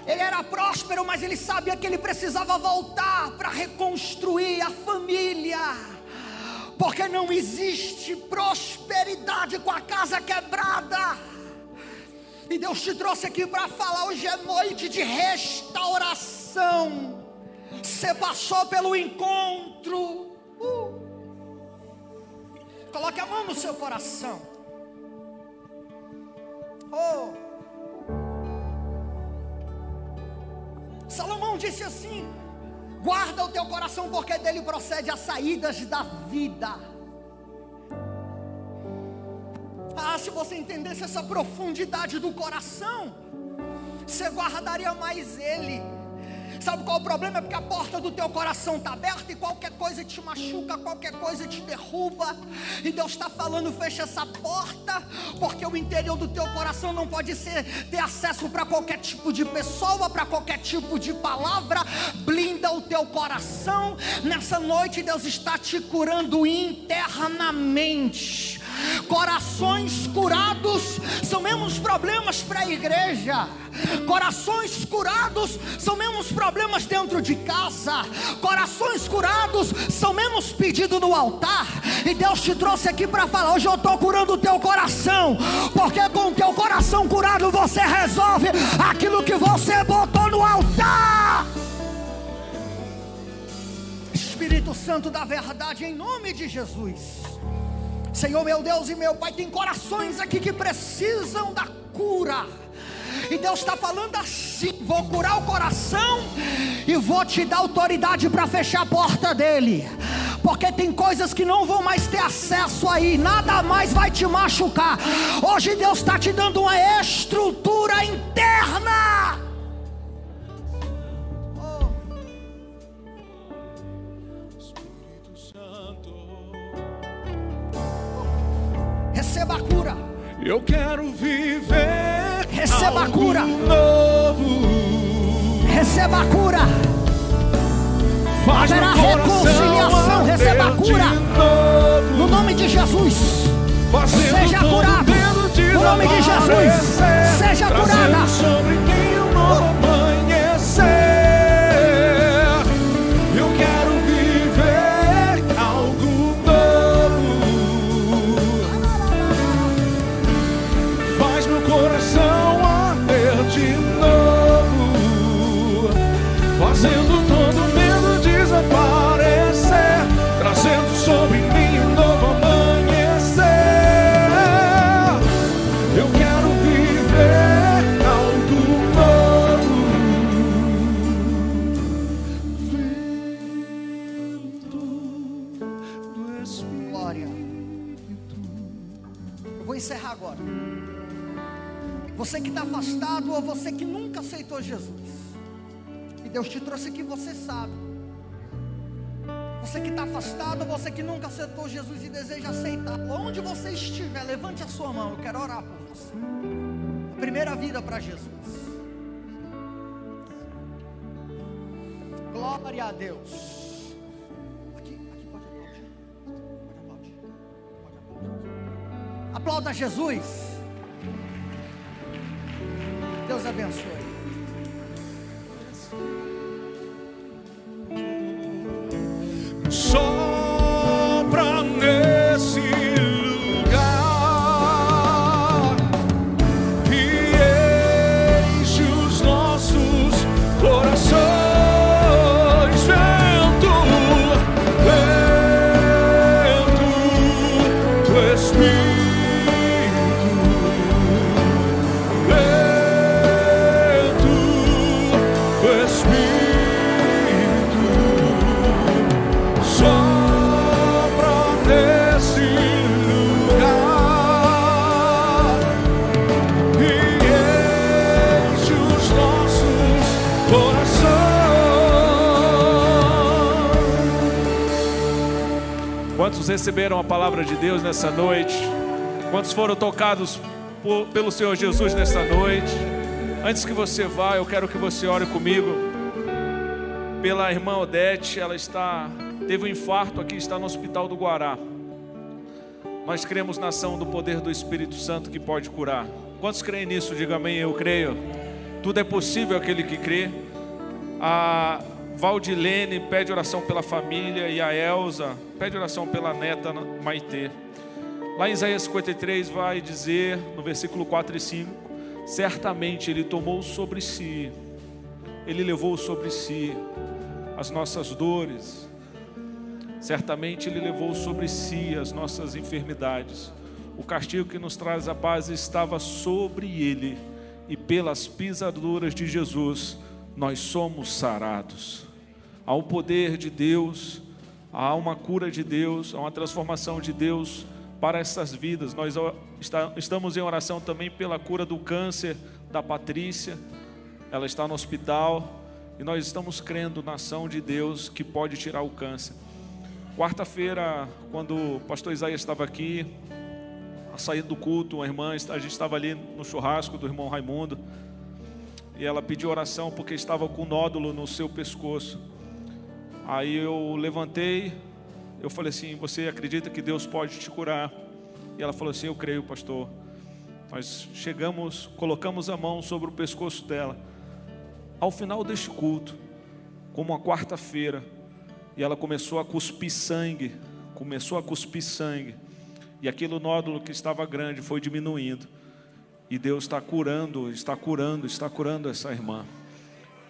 Ele 0.07 0.23
era 0.23 0.43
próspero, 0.43 1.05
mas 1.05 1.23
ele 1.23 1.37
sabia 1.37 1.77
que 1.77 1.87
ele 1.87 1.99
precisava 1.99 2.57
voltar 2.57 3.33
para 3.33 3.51
reconstruir 3.51 4.62
a 4.62 4.71
família. 4.71 5.97
Porque 6.79 7.09
não 7.09 7.33
existe 7.33 8.14
prosperidade 8.14 9.59
com 9.59 9.71
a 9.71 9.81
casa 9.81 10.21
quebrada. 10.21 11.19
E 12.49 12.57
Deus 12.57 12.81
te 12.81 12.95
trouxe 12.95 13.27
aqui 13.27 13.45
para 13.47 13.69
falar: 13.69 14.07
hoje 14.07 14.27
é 14.27 14.37
noite 14.37 14.88
de 14.88 15.03
restauração. 15.03 17.27
Você 17.83 18.14
passou 18.14 18.64
pelo 18.67 18.95
encontro. 18.95 20.37
Uh. 20.61 21.09
Coloque 22.93 23.21
a 23.21 23.27
mão 23.27 23.45
no 23.45 23.55
seu 23.55 23.75
coração. 23.75 24.41
Oh. 26.93 27.33
Salomão 31.09 31.59
disse 31.59 31.83
assim: 31.83 32.25
guarda 33.02 33.44
o 33.44 33.48
teu 33.48 33.66
coração, 33.66 34.08
porque 34.08 34.38
dele 34.38 34.62
procede 34.62 35.11
as 35.11 35.20
saídas 35.20 35.80
da 35.87 36.02
vida. 36.02 36.74
Ah, 39.96 40.18
se 40.18 40.30
você 40.30 40.56
entendesse 40.56 41.02
essa 41.02 41.22
profundidade 41.22 42.18
do 42.18 42.32
coração, 42.32 43.14
você 44.06 44.28
guardaria 44.30 44.94
mais 44.94 45.38
ele. 45.38 45.97
Sabe 46.61 46.85
qual 46.85 46.99
é 46.99 47.01
o 47.01 47.03
problema? 47.03 47.38
É 47.38 47.40
porque 47.40 47.55
a 47.55 47.62
porta 47.62 48.01
do 48.01 48.11
teu 48.11 48.29
coração 48.29 48.77
está 48.77 48.92
aberta 48.92 49.33
e 49.33 49.37
qualquer 49.37 49.71
coisa 49.73 50.05
te 50.05 50.21
machuca, 50.21 50.77
qualquer 50.79 51.12
coisa 51.12 51.47
te 51.47 51.61
derruba. 51.61 52.37
E 52.83 52.91
Deus 52.91 53.12
está 53.12 53.30
falando: 53.30 53.72
fecha 53.72 54.03
essa 54.03 54.26
porta, 54.26 55.03
porque 55.39 55.64
o 55.64 55.76
interior 55.76 56.16
do 56.16 56.28
teu 56.28 56.47
coração 56.53 56.93
não 56.93 57.07
pode 57.07 57.35
ser 57.35 57.64
ter 57.91 57.99
acesso 57.99 58.49
para 58.49 58.64
qualquer 58.64 58.99
tipo 58.99 59.32
de 59.32 59.45
pessoa, 59.45 60.11
para 60.11 60.26
qualquer 60.26 60.59
tipo 60.59 60.99
de 60.99 61.14
palavra. 61.14 61.80
Blinda 62.24 62.72
o 62.72 62.80
teu 62.80 63.07
coração. 63.07 63.97
Nessa 64.24 64.59
noite, 64.59 65.03
Deus 65.03 65.24
está 65.24 65.57
te 65.57 65.80
curando 65.80 66.47
internamente. 66.47 68.61
Corações 69.09 70.07
curados 70.09 70.47
são 71.29 71.41
mesmos 71.41 71.79
problemas 71.79 72.41
para 72.41 72.61
a 72.61 72.70
igreja. 72.70 73.49
Corações 74.07 74.85
curados 74.87 75.59
são 75.79 75.95
mesmos 75.95 76.33
problemas 76.33 76.87
dentro 76.87 77.20
de 77.20 77.35
casa. 77.37 78.05
Corações 78.41 79.07
curados 79.07 79.68
são 79.91 80.14
mesmos 80.14 80.53
pedidos 80.53 80.99
no 81.01 81.14
altar. 81.14 81.66
E 82.05 82.14
Deus 82.14 82.41
te 82.41 82.55
trouxe 82.55 82.89
aqui 82.89 83.07
para 83.07 83.26
falar: 83.26 83.55
hoje 83.55 83.66
eu 83.66 83.74
estou 83.74 83.99
curando 83.99 84.33
o 84.33 84.39
teu 84.39 84.59
coração. 84.59 85.37
Porque 85.74 86.01
com 86.09 86.29
o 86.29 86.35
teu 86.35 86.53
coração 86.55 87.07
curado 87.07 87.51
você 87.51 87.81
resolve 87.81 88.49
aquilo 88.91 89.22
que 89.22 89.35
você 89.35 89.85
botou 89.85 90.31
no 90.31 90.43
altar. 90.43 91.47
Espírito 94.14 94.72
Santo 94.74 95.11
da 95.11 95.24
verdade, 95.24 95.85
em 95.85 95.95
nome 95.95 96.33
de 96.33 96.49
Jesus. 96.49 97.22
Senhor 98.12 98.44
meu 98.44 98.62
Deus 98.62 98.88
e 98.88 98.94
meu 98.94 99.14
Pai, 99.14 99.32
tem 99.32 99.48
corações 99.48 100.20
aqui 100.20 100.40
que 100.40 100.52
precisam 100.52 101.52
da 101.52 101.66
cura. 101.92 102.46
E 103.30 103.38
Deus 103.38 103.61
está 103.61 103.76
falando 103.76 104.16
assim: 104.16 104.72
vou 104.82 105.04
curar 105.04 105.38
o 105.38 105.42
coração 105.42 106.20
e 106.86 106.96
vou 106.96 107.24
te 107.24 107.44
dar 107.44 107.59
autoridade 107.59 108.28
para 108.30 108.46
fechar 108.46 108.82
a 108.82 108.86
porta 108.86 109.34
dele. 109.34 109.88
Porque 110.42 110.70
tem 110.72 110.92
coisas 110.92 111.34
que 111.34 111.44
não 111.44 111.66
vão 111.66 111.82
mais 111.82 112.06
ter 112.06 112.18
acesso 112.18 112.88
aí, 112.88 113.18
nada 113.18 113.62
mais 113.62 113.92
vai 113.92 114.11
te 114.11 114.26
machucar. 114.26 114.98
Hoje 115.42 115.74
Deus 115.74 115.98
está 115.98 116.18
te 116.18 116.32
dando 116.32 116.62
uma 116.62 117.00
estrutura 117.00 118.04
interna. 118.04 119.47
Receba 129.29 129.57
a 129.57 129.61
cura. 129.61 129.95
Eu 130.43 130.62
quero 130.62 131.11
viver. 131.12 132.49
Receba 132.51 133.03
a 133.03 133.09
cura. 133.11 133.41
Novo. 133.45 134.49
Receba 135.66 136.22
a 136.22 136.24
cura. 136.24 136.61
Faz 138.47 138.72
Haverá 138.72 138.95
reconciliação. 138.95 140.24
Receba 140.24 140.68
a 140.68 140.72
cura. 140.72 141.05
No 142.16 142.26
nome 142.26 142.55
de 142.55 142.70
Jesus. 142.70 143.14
Seja 144.07 144.61
curado. 144.61 145.12
No 145.74 145.83
nome 145.83 146.07
de 146.09 146.22
Jesus. 146.22 146.72
Seja 147.39 147.66
curada. 147.66 148.68
Aplauda 219.69 219.73
Jesus. 219.75 220.59
Deus 223.29 223.47
abençoe. 223.47 223.97
Receberam 276.49 276.99
a 276.99 277.05
palavra 277.05 277.44
de 277.44 277.55
Deus 277.57 277.82
nessa 277.82 278.11
noite? 278.11 278.59
Quantos 279.30 279.53
foram 279.53 279.76
tocados 279.76 280.40
por- 280.82 281.07
pelo 281.09 281.30
Senhor 281.30 281.55
Jesus 281.55 281.92
nessa 281.92 282.24
noite? 282.24 282.72
Antes 283.44 283.66
que 283.66 283.72
você 283.72 284.05
vá, 284.05 284.36
eu 284.36 284.46
quero 284.46 284.66
que 284.66 284.78
você 284.78 285.07
ore 285.07 285.26
comigo 285.26 285.66
pela 287.20 287.53
irmã 287.53 287.76
Odete, 287.76 288.40
ela 288.40 288.57
está 288.57 289.11
teve 289.46 289.64
um 289.64 289.66
infarto 289.66 290.20
aqui, 290.20 290.36
está 290.36 290.59
no 290.59 290.64
hospital 290.64 291.07
do 291.07 291.14
Guará. 291.16 291.59
Nós 293.07 293.24
cremos 293.24 293.59
na 293.59 293.68
ação 293.68 293.99
do 293.99 294.07
poder 294.07 294.40
do 294.40 294.51
Espírito 294.51 294.94
Santo 294.94 295.30
que 295.30 295.38
pode 295.38 295.68
curar. 295.68 296.07
Quantos 296.40 296.62
creem 296.62 296.86
nisso? 296.86 297.14
Diga 297.14 297.36
amém, 297.36 297.57
eu 297.57 297.72
creio. 297.74 298.16
Tudo 298.82 299.01
é 299.01 299.05
possível 299.05 299.57
aquele 299.57 299.82
que 299.82 299.96
crê. 299.96 300.30
A 301.20 301.80
Valdilene 302.19 303.01
pede 303.01 303.33
oração 303.33 303.62
pela 303.62 303.83
família 303.83 304.49
e 304.49 304.61
a 304.61 304.75
Elza 304.75 305.37
pede 305.59 305.77
oração 305.77 306.07
pela 306.07 306.35
neta 306.35 306.73
Maitê. 306.73 307.51
Lá 308.37 308.49
em 308.49 308.53
Isaías 308.53 308.83
53 308.83 309.49
vai 309.49 309.81
dizer, 309.81 310.37
no 310.55 310.62
versículo 310.62 311.07
4 311.07 311.37
e 311.37 311.41
5, 311.41 311.71
certamente 312.27 313.11
ele 313.11 313.25
tomou 313.25 313.62
sobre 313.62 314.01
si 314.01 314.53
ele 315.49 315.64
levou 315.64 315.97
sobre 315.97 316.31
si 316.31 316.77
as 317.57 317.71
nossas 317.71 318.14
dores. 318.14 318.87
Certamente 319.99 320.69
Ele 320.69 320.79
levou 320.79 321.14
sobre 321.14 321.49
si 321.49 321.95
as 321.95 322.12
nossas 322.12 322.55
enfermidades. 322.55 323.51
O 323.97 324.05
castigo 324.05 324.47
que 324.47 324.59
nos 324.59 324.77
traz 324.77 325.09
a 325.09 325.14
paz 325.14 325.49
estava 325.49 325.99
sobre 325.99 326.83
Ele, 326.83 327.16
e 327.66 327.79
pelas 327.79 328.29
pisaduras 328.29 329.14
de 329.14 329.27
Jesus 329.27 329.97
nós 330.37 330.59
somos 330.59 331.11
sarados. 331.11 332.07
Há 332.69 332.75
um 332.75 332.83
poder 332.83 333.39
de 333.39 333.49
Deus, 333.49 334.21
há 334.71 334.95
uma 334.95 335.16
cura 335.16 335.51
de 335.51 335.64
Deus, 335.64 336.14
há 336.14 336.21
uma 336.21 336.31
transformação 336.31 337.01
de 337.01 337.14
Deus 337.14 337.64
para 337.99 338.19
essas 338.19 338.53
vidas. 338.53 338.93
Nós 338.93 339.14
estamos 339.97 340.37
em 340.37 340.41
oração 340.43 340.79
também 340.79 341.11
pela 341.11 341.39
cura 341.39 341.64
do 341.64 341.79
câncer 341.79 342.37
da 342.71 342.83
Patrícia 342.83 343.57
ela 344.31 344.45
está 344.45 344.69
no 344.69 344.75
hospital 344.75 345.59
e 345.99 346.05
nós 346.05 346.27
estamos 346.27 346.61
crendo 346.61 347.03
na 347.03 347.14
ação 347.14 347.49
de 347.49 347.62
Deus 347.62 348.11
que 348.11 348.23
pode 348.23 348.59
tirar 348.59 348.83
o 348.83 348.91
câncer. 348.91 349.35
Quarta-feira, 350.19 351.09
quando 351.31 351.77
o 351.77 351.81
pastor 351.81 352.12
Isaías 352.12 352.43
estava 352.43 352.62
aqui, 352.62 353.07
a 354.12 354.19
saída 354.19 354.47
do 354.47 354.55
culto, 354.55 354.97
uma 354.97 355.07
irmã, 355.07 355.33
a 355.33 355.59
gente 355.59 355.71
estava 355.71 355.97
ali 355.97 356.14
no 356.14 356.45
churrasco 356.45 356.99
do 356.99 357.07
irmão 357.07 357.29
Raimundo, 357.29 357.79
e 358.99 359.05
ela 359.07 359.23
pediu 359.23 359.49
oração 359.49 359.91
porque 359.91 360.12
estava 360.12 360.47
com 360.47 360.66
nódulo 360.66 361.14
no 361.14 361.27
seu 361.27 361.49
pescoço. 361.49 362.21
Aí 363.29 363.57
eu 363.57 363.95
levantei, 363.95 364.72
eu 365.39 365.51
falei 365.51 365.68
assim: 365.68 365.95
Você 365.97 366.29
acredita 366.29 366.70
que 366.70 366.81
Deus 366.81 367.07
pode 367.07 367.39
te 367.39 367.51
curar? 367.51 367.93
E 368.57 368.62
ela 368.62 368.72
falou 368.72 368.91
assim: 368.91 369.07
Eu 369.07 369.14
creio, 369.14 369.43
pastor. 369.43 369.87
Nós 370.72 371.07
chegamos, 371.12 371.91
colocamos 371.99 372.49
a 372.49 372.57
mão 372.57 372.81
sobre 372.81 373.11
o 373.11 373.12
pescoço 373.12 373.66
dela. 373.66 373.99
Ao 374.99 375.11
final 375.11 375.45
deste 375.45 375.68
culto, 375.68 376.16
como 376.95 377.12
uma 377.12 377.20
quarta-feira, 377.20 378.03
e 378.74 378.83
ela 378.83 378.97
começou 378.97 379.39
a 379.39 379.45
cuspir 379.45 379.93
sangue, 379.93 380.55
começou 380.95 381.37
a 381.37 381.43
cuspir 381.43 381.83
sangue, 381.83 382.35
e 383.03 383.11
aquele 383.11 383.39
nódulo 383.39 383.79
que 383.79 383.93
estava 383.93 384.24
grande 384.24 384.62
foi 384.62 384.81
diminuindo. 384.81 385.47
E 386.31 386.39
Deus 386.39 386.64
está 386.64 386.81
curando, 386.81 387.51
está 387.51 387.76
curando, 387.76 388.26
está 388.26 388.49
curando 388.49 388.89
essa 388.89 389.12
irmã 389.12 389.45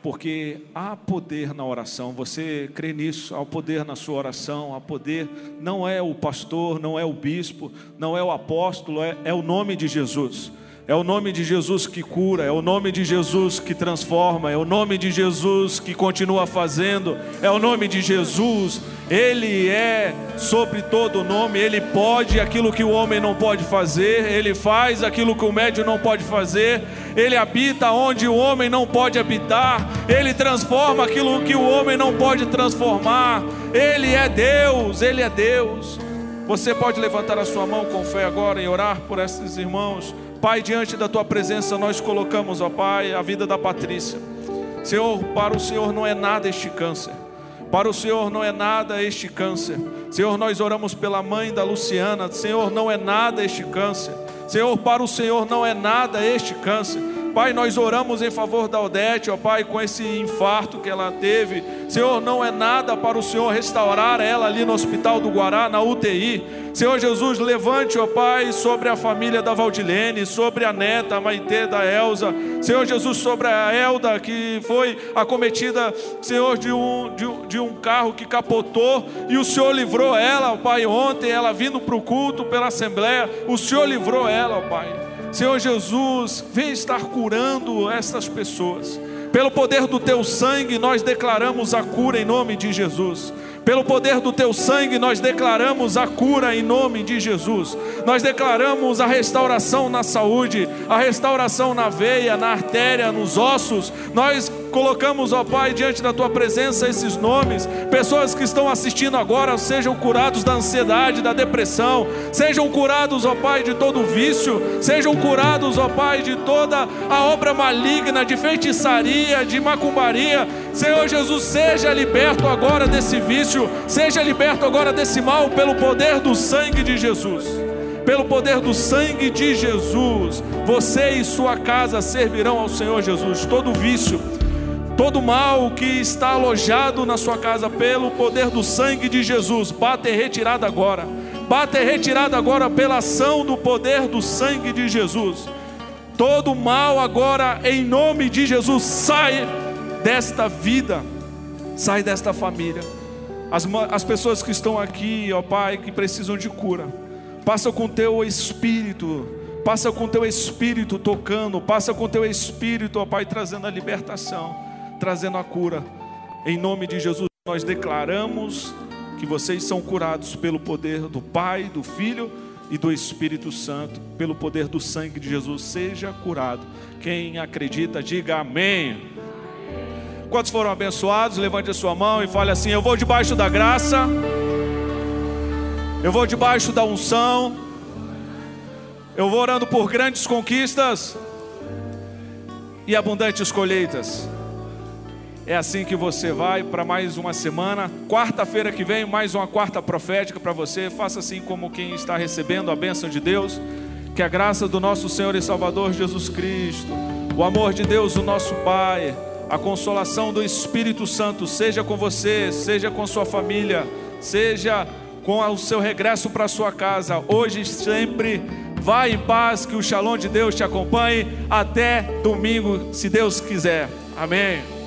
porque 0.02 0.58
há 0.74 0.96
poder 0.96 1.52
na 1.52 1.64
oração, 1.64 2.12
você 2.12 2.70
crê 2.74 2.92
nisso, 2.92 3.34
há 3.34 3.44
poder 3.44 3.84
na 3.84 3.96
sua 3.96 4.16
oração, 4.16 4.74
há 4.74 4.80
poder, 4.80 5.28
não 5.60 5.88
é 5.88 6.00
o 6.00 6.14
pastor, 6.14 6.80
não 6.80 6.98
é 6.98 7.04
o 7.04 7.12
bispo, 7.12 7.72
não 7.98 8.16
é 8.16 8.22
o 8.22 8.30
apóstolo, 8.30 9.02
é, 9.02 9.16
é 9.24 9.34
o 9.34 9.42
nome 9.42 9.76
de 9.76 9.88
Jesus. 9.88 10.52
É 10.88 10.94
o 10.94 11.04
nome 11.04 11.32
de 11.32 11.44
Jesus 11.44 11.86
que 11.86 12.02
cura, 12.02 12.44
é 12.44 12.50
o 12.50 12.62
nome 12.62 12.90
de 12.90 13.04
Jesus 13.04 13.60
que 13.60 13.74
transforma, 13.74 14.50
é 14.50 14.56
o 14.56 14.64
nome 14.64 14.96
de 14.96 15.10
Jesus 15.10 15.78
que 15.78 15.92
continua 15.92 16.46
fazendo, 16.46 17.14
é 17.42 17.50
o 17.50 17.58
nome 17.58 17.86
de 17.86 18.00
Jesus. 18.00 18.80
Ele 19.10 19.68
é 19.68 20.14
sobre 20.38 20.80
todo 20.80 21.22
nome, 21.22 21.58
ele 21.58 21.78
pode 21.78 22.40
aquilo 22.40 22.72
que 22.72 22.82
o 22.82 22.88
homem 22.88 23.20
não 23.20 23.34
pode 23.34 23.64
fazer, 23.64 24.32
ele 24.32 24.54
faz 24.54 25.04
aquilo 25.04 25.36
que 25.36 25.44
o 25.44 25.52
médio 25.52 25.84
não 25.84 25.98
pode 25.98 26.24
fazer, 26.24 26.82
ele 27.14 27.36
habita 27.36 27.90
onde 27.90 28.26
o 28.26 28.34
homem 28.34 28.70
não 28.70 28.86
pode 28.86 29.18
habitar, 29.18 29.86
ele 30.08 30.32
transforma 30.32 31.04
aquilo 31.04 31.42
que 31.42 31.54
o 31.54 31.68
homem 31.68 31.98
não 31.98 32.16
pode 32.16 32.46
transformar. 32.46 33.42
Ele 33.74 34.14
é 34.14 34.26
Deus, 34.26 35.02
ele 35.02 35.20
é 35.20 35.28
Deus. 35.28 36.00
Você 36.46 36.74
pode 36.74 36.98
levantar 36.98 37.38
a 37.38 37.44
sua 37.44 37.66
mão 37.66 37.84
com 37.84 38.02
fé 38.02 38.24
agora 38.24 38.58
e 38.62 38.66
orar 38.66 39.02
por 39.06 39.18
esses 39.18 39.58
irmãos. 39.58 40.14
Pai, 40.40 40.62
diante 40.62 40.96
da 40.96 41.08
tua 41.08 41.24
presença, 41.24 41.76
nós 41.76 42.00
colocamos, 42.00 42.60
ó 42.60 42.70
Pai, 42.70 43.12
a 43.12 43.20
vida 43.22 43.46
da 43.46 43.58
Patrícia. 43.58 44.20
Senhor, 44.84 45.22
para 45.34 45.56
o 45.56 45.60
Senhor 45.60 45.92
não 45.92 46.06
é 46.06 46.14
nada 46.14 46.48
este 46.48 46.70
câncer. 46.70 47.12
Para 47.70 47.88
o 47.88 47.92
Senhor 47.92 48.30
não 48.30 48.42
é 48.42 48.52
nada 48.52 49.02
este 49.02 49.28
câncer. 49.28 49.78
Senhor, 50.10 50.38
nós 50.38 50.60
oramos 50.60 50.94
pela 50.94 51.22
mãe 51.22 51.52
da 51.52 51.64
Luciana. 51.64 52.30
Senhor, 52.30 52.70
não 52.70 52.90
é 52.90 52.96
nada 52.96 53.44
este 53.44 53.64
câncer. 53.64 54.14
Senhor, 54.46 54.78
para 54.78 55.02
o 55.02 55.08
Senhor 55.08 55.44
não 55.44 55.66
é 55.66 55.74
nada 55.74 56.24
este 56.24 56.54
câncer. 56.54 57.02
Pai, 57.38 57.52
nós 57.52 57.78
oramos 57.78 58.20
em 58.20 58.32
favor 58.32 58.66
da 58.66 58.80
Odete, 58.80 59.30
ó 59.30 59.36
Pai, 59.36 59.62
com 59.62 59.80
esse 59.80 60.02
infarto 60.02 60.80
que 60.80 60.90
ela 60.90 61.12
teve. 61.12 61.62
Senhor, 61.88 62.20
não 62.20 62.44
é 62.44 62.50
nada 62.50 62.96
para 62.96 63.16
o 63.16 63.22
Senhor 63.22 63.52
restaurar 63.52 64.20
ela 64.20 64.46
ali 64.46 64.64
no 64.64 64.72
Hospital 64.72 65.20
do 65.20 65.30
Guará, 65.30 65.68
na 65.68 65.80
UTI. 65.80 66.44
Senhor 66.74 66.98
Jesus, 66.98 67.38
levante, 67.38 67.96
ó 67.96 68.08
Pai, 68.08 68.50
sobre 68.50 68.88
a 68.88 68.96
família 68.96 69.40
da 69.40 69.54
Valdilene, 69.54 70.26
sobre 70.26 70.64
a 70.64 70.72
neta, 70.72 71.14
a 71.14 71.20
Maitê 71.20 71.68
da 71.68 71.86
Elza. 71.86 72.34
Senhor 72.60 72.84
Jesus, 72.84 73.18
sobre 73.18 73.46
a 73.46 73.72
Elda, 73.72 74.18
que 74.18 74.60
foi 74.66 74.98
acometida, 75.14 75.94
Senhor, 76.20 76.58
de 76.58 76.72
um, 76.72 77.14
de, 77.14 77.46
de 77.46 77.60
um 77.60 77.74
carro 77.74 78.14
que 78.14 78.26
capotou, 78.26 79.06
e 79.28 79.38
o 79.38 79.44
Senhor 79.44 79.70
livrou 79.70 80.16
ela, 80.16 80.54
ó 80.54 80.56
Pai, 80.56 80.84
ontem, 80.86 81.30
ela 81.30 81.52
vindo 81.52 81.78
para 81.78 81.94
o 81.94 82.02
culto 82.02 82.44
pela 82.46 82.66
Assembleia, 82.66 83.30
o 83.46 83.56
Senhor 83.56 83.86
livrou 83.86 84.28
ela, 84.28 84.58
ó 84.58 84.62
Pai. 84.62 85.07
Senhor 85.38 85.60
Jesus, 85.60 86.44
vem 86.52 86.72
estar 86.72 87.00
curando 87.00 87.88
estas 87.88 88.26
pessoas. 88.26 88.98
Pelo 89.30 89.52
poder 89.52 89.86
do 89.86 90.00
teu 90.00 90.24
sangue, 90.24 90.80
nós 90.80 91.00
declaramos 91.00 91.74
a 91.74 91.80
cura 91.80 92.18
em 92.18 92.24
nome 92.24 92.56
de 92.56 92.72
Jesus. 92.72 93.32
Pelo 93.64 93.84
poder 93.84 94.18
do 94.18 94.32
teu 94.32 94.52
sangue, 94.52 94.98
nós 94.98 95.20
declaramos 95.20 95.96
a 95.96 96.08
cura 96.08 96.56
em 96.56 96.62
nome 96.62 97.04
de 97.04 97.20
Jesus. 97.20 97.78
Nós 98.04 98.20
declaramos 98.20 99.00
a 99.00 99.06
restauração 99.06 99.88
na 99.88 100.02
saúde, 100.02 100.68
a 100.88 100.98
restauração 100.98 101.72
na 101.72 101.88
veia, 101.88 102.36
na 102.36 102.48
artéria, 102.48 103.12
nos 103.12 103.38
ossos. 103.38 103.92
Nós 104.12 104.50
colocamos, 104.68 105.32
ó 105.32 105.42
Pai, 105.44 105.72
diante 105.72 106.02
da 106.02 106.12
tua 106.12 106.30
presença 106.30 106.88
esses 106.88 107.16
nomes. 107.16 107.68
Pessoas 107.90 108.34
que 108.34 108.44
estão 108.44 108.68
assistindo 108.68 109.16
agora 109.16 109.56
sejam 109.58 109.94
curados 109.94 110.44
da 110.44 110.52
ansiedade, 110.52 111.22
da 111.22 111.32
depressão, 111.32 112.06
sejam 112.32 112.68
curados, 112.68 113.24
ó 113.24 113.34
Pai, 113.34 113.62
de 113.62 113.74
todo 113.74 114.04
vício, 114.04 114.60
sejam 114.80 115.14
curados, 115.16 115.78
ó 115.78 115.88
Pai, 115.88 116.22
de 116.22 116.36
toda 116.36 116.88
a 117.10 117.24
obra 117.24 117.52
maligna, 117.52 118.24
de 118.24 118.36
feitiçaria, 118.36 119.44
de 119.44 119.60
macumbaria. 119.60 120.46
Senhor 120.72 121.08
Jesus, 121.08 121.42
seja 121.44 121.92
liberto 121.92 122.46
agora 122.46 122.86
desse 122.86 123.20
vício, 123.20 123.68
seja 123.86 124.22
liberto 124.22 124.64
agora 124.64 124.92
desse 124.92 125.20
mal 125.20 125.50
pelo 125.50 125.74
poder 125.74 126.20
do 126.20 126.34
sangue 126.34 126.82
de 126.82 126.96
Jesus 126.96 127.68
pelo 128.08 128.24
poder 128.24 128.58
do 128.58 128.72
sangue 128.72 129.28
de 129.28 129.54
Jesus, 129.54 130.42
você 130.64 131.10
e 131.10 131.24
sua 131.26 131.58
casa 131.58 132.00
servirão 132.00 132.58
ao 132.58 132.66
Senhor 132.66 133.02
Jesus. 133.02 133.44
Todo 133.44 133.70
vício, 133.70 134.18
Todo 134.98 135.22
mal 135.22 135.70
que 135.70 135.84
está 135.84 136.30
alojado 136.30 137.06
na 137.06 137.16
sua 137.16 137.38
casa 137.38 137.70
pelo 137.70 138.10
poder 138.10 138.50
do 138.50 138.64
sangue 138.64 139.08
de 139.08 139.22
Jesus, 139.22 139.70
bata 139.70 140.10
e 140.10 140.16
retirada 140.16 140.66
agora. 140.66 141.06
Bata 141.48 141.80
e 141.80 141.84
retirada 141.84 142.36
agora 142.36 142.68
pela 142.68 142.96
ação 142.96 143.46
do 143.46 143.56
poder 143.56 144.08
do 144.08 144.20
sangue 144.20 144.72
de 144.72 144.88
Jesus. 144.88 145.48
Todo 146.16 146.52
mal 146.52 146.98
agora, 146.98 147.60
em 147.62 147.84
nome 147.84 148.28
de 148.28 148.44
Jesus, 148.44 148.82
sai 148.82 149.46
desta 150.02 150.48
vida, 150.48 151.00
sai 151.76 152.02
desta 152.02 152.32
família. 152.32 152.82
As, 153.52 153.68
as 153.92 154.02
pessoas 154.02 154.42
que 154.42 154.50
estão 154.50 154.76
aqui, 154.80 155.32
ó 155.32 155.40
Pai, 155.40 155.78
que 155.78 155.92
precisam 155.92 156.36
de 156.36 156.48
cura, 156.48 156.88
passa 157.44 157.70
com 157.70 157.86
teu 157.86 158.24
espírito, 158.24 159.28
passa 159.64 159.92
com 159.92 160.08
teu 160.08 160.26
espírito 160.26 160.98
tocando, 160.98 161.60
passa 161.60 161.94
com 161.94 162.08
teu 162.08 162.24
espírito, 162.24 162.98
ó 162.98 163.06
Pai, 163.06 163.24
trazendo 163.24 163.64
a 163.64 163.70
libertação 163.70 164.66
trazendo 164.98 165.38
a 165.38 165.44
cura. 165.44 165.84
Em 166.44 166.56
nome 166.56 166.86
de 166.86 167.00
Jesus, 167.00 167.28
nós 167.46 167.64
declaramos 167.64 168.74
que 169.18 169.26
vocês 169.26 169.64
são 169.64 169.80
curados 169.80 170.36
pelo 170.36 170.60
poder 170.60 171.00
do 171.00 171.20
Pai, 171.20 171.64
do 171.64 171.82
Filho 171.82 172.30
e 172.70 172.78
do 172.78 172.92
Espírito 172.92 173.50
Santo, 173.50 174.00
pelo 174.16 174.34
poder 174.34 174.68
do 174.68 174.78
sangue 174.78 175.18
de 175.18 175.28
Jesus. 175.28 175.62
Seja 175.62 176.12
curado. 176.12 176.66
Quem 177.00 177.38
acredita, 177.38 178.02
diga 178.02 178.38
amém. 178.38 179.18
Quantos 180.30 180.50
foram 180.50 180.70
abençoados? 180.70 181.38
Levante 181.38 181.70
a 181.70 181.74
sua 181.74 181.94
mão 181.94 182.22
e 182.22 182.28
fale 182.28 182.50
assim: 182.50 182.70
Eu 182.70 182.82
vou 182.82 182.96
debaixo 182.96 183.34
da 183.34 183.48
graça, 183.48 184.06
eu 186.02 186.12
vou 186.12 186.26
debaixo 186.26 186.70
da 186.70 186.84
unção, 186.84 187.56
eu 189.16 189.30
vou 189.30 189.40
orando 189.40 189.66
por 189.66 189.90
grandes 189.90 190.26
conquistas 190.26 191.16
e 192.86 192.94
abundantes 192.94 193.50
colheitas. 193.50 194.28
É 195.48 195.56
assim 195.56 195.82
que 195.82 195.96
você 195.96 196.30
vai 196.30 196.62
para 196.62 196.84
mais 196.84 197.16
uma 197.16 197.32
semana. 197.32 197.90
Quarta-feira 198.06 198.70
que 198.70 198.84
vem, 198.84 199.06
mais 199.06 199.34
uma 199.34 199.46
quarta 199.46 199.80
profética 199.80 200.38
para 200.38 200.52
você. 200.52 200.90
Faça 200.90 201.20
assim 201.20 201.40
como 201.40 201.70
quem 201.70 201.94
está 201.94 202.18
recebendo 202.18 202.70
a 202.70 202.76
bênção 202.76 203.08
de 203.08 203.18
Deus. 203.18 203.58
Que 204.14 204.22
a 204.22 204.28
graça 204.28 204.68
do 204.68 204.78
nosso 204.78 205.08
Senhor 205.08 205.34
e 205.34 205.40
Salvador 205.40 205.94
Jesus 205.94 206.28
Cristo, 206.28 206.92
o 207.34 207.42
amor 207.42 207.72
de 207.72 207.82
Deus, 207.82 208.14
o 208.16 208.22
nosso 208.22 208.54
Pai, 208.56 209.16
a 209.48 209.56
consolação 209.56 210.34
do 210.34 210.44
Espírito 210.44 211.06
Santo 211.06 211.46
seja 211.46 211.82
com 211.82 211.96
você, 211.96 212.52
seja 212.52 212.90
com 212.90 213.06
sua 213.06 213.24
família, 213.24 213.86
seja 214.20 214.86
com 215.24 215.40
o 215.40 215.56
seu 215.56 215.80
regresso 215.80 216.28
para 216.28 216.46
sua 216.46 216.70
casa, 216.70 217.24
hoje 217.26 217.62
e 217.62 217.64
sempre. 217.64 218.42
Vá 218.82 219.08
em 219.08 219.16
paz, 219.16 219.64
que 219.64 219.74
o 219.74 219.82
Shalom 219.82 220.18
de 220.18 220.28
Deus 220.28 220.54
te 220.54 220.62
acompanhe 220.62 221.26
até 221.48 222.02
domingo, 222.22 222.92
se 222.92 223.08
Deus 223.08 223.40
quiser. 223.40 223.88
Amém. 224.14 224.77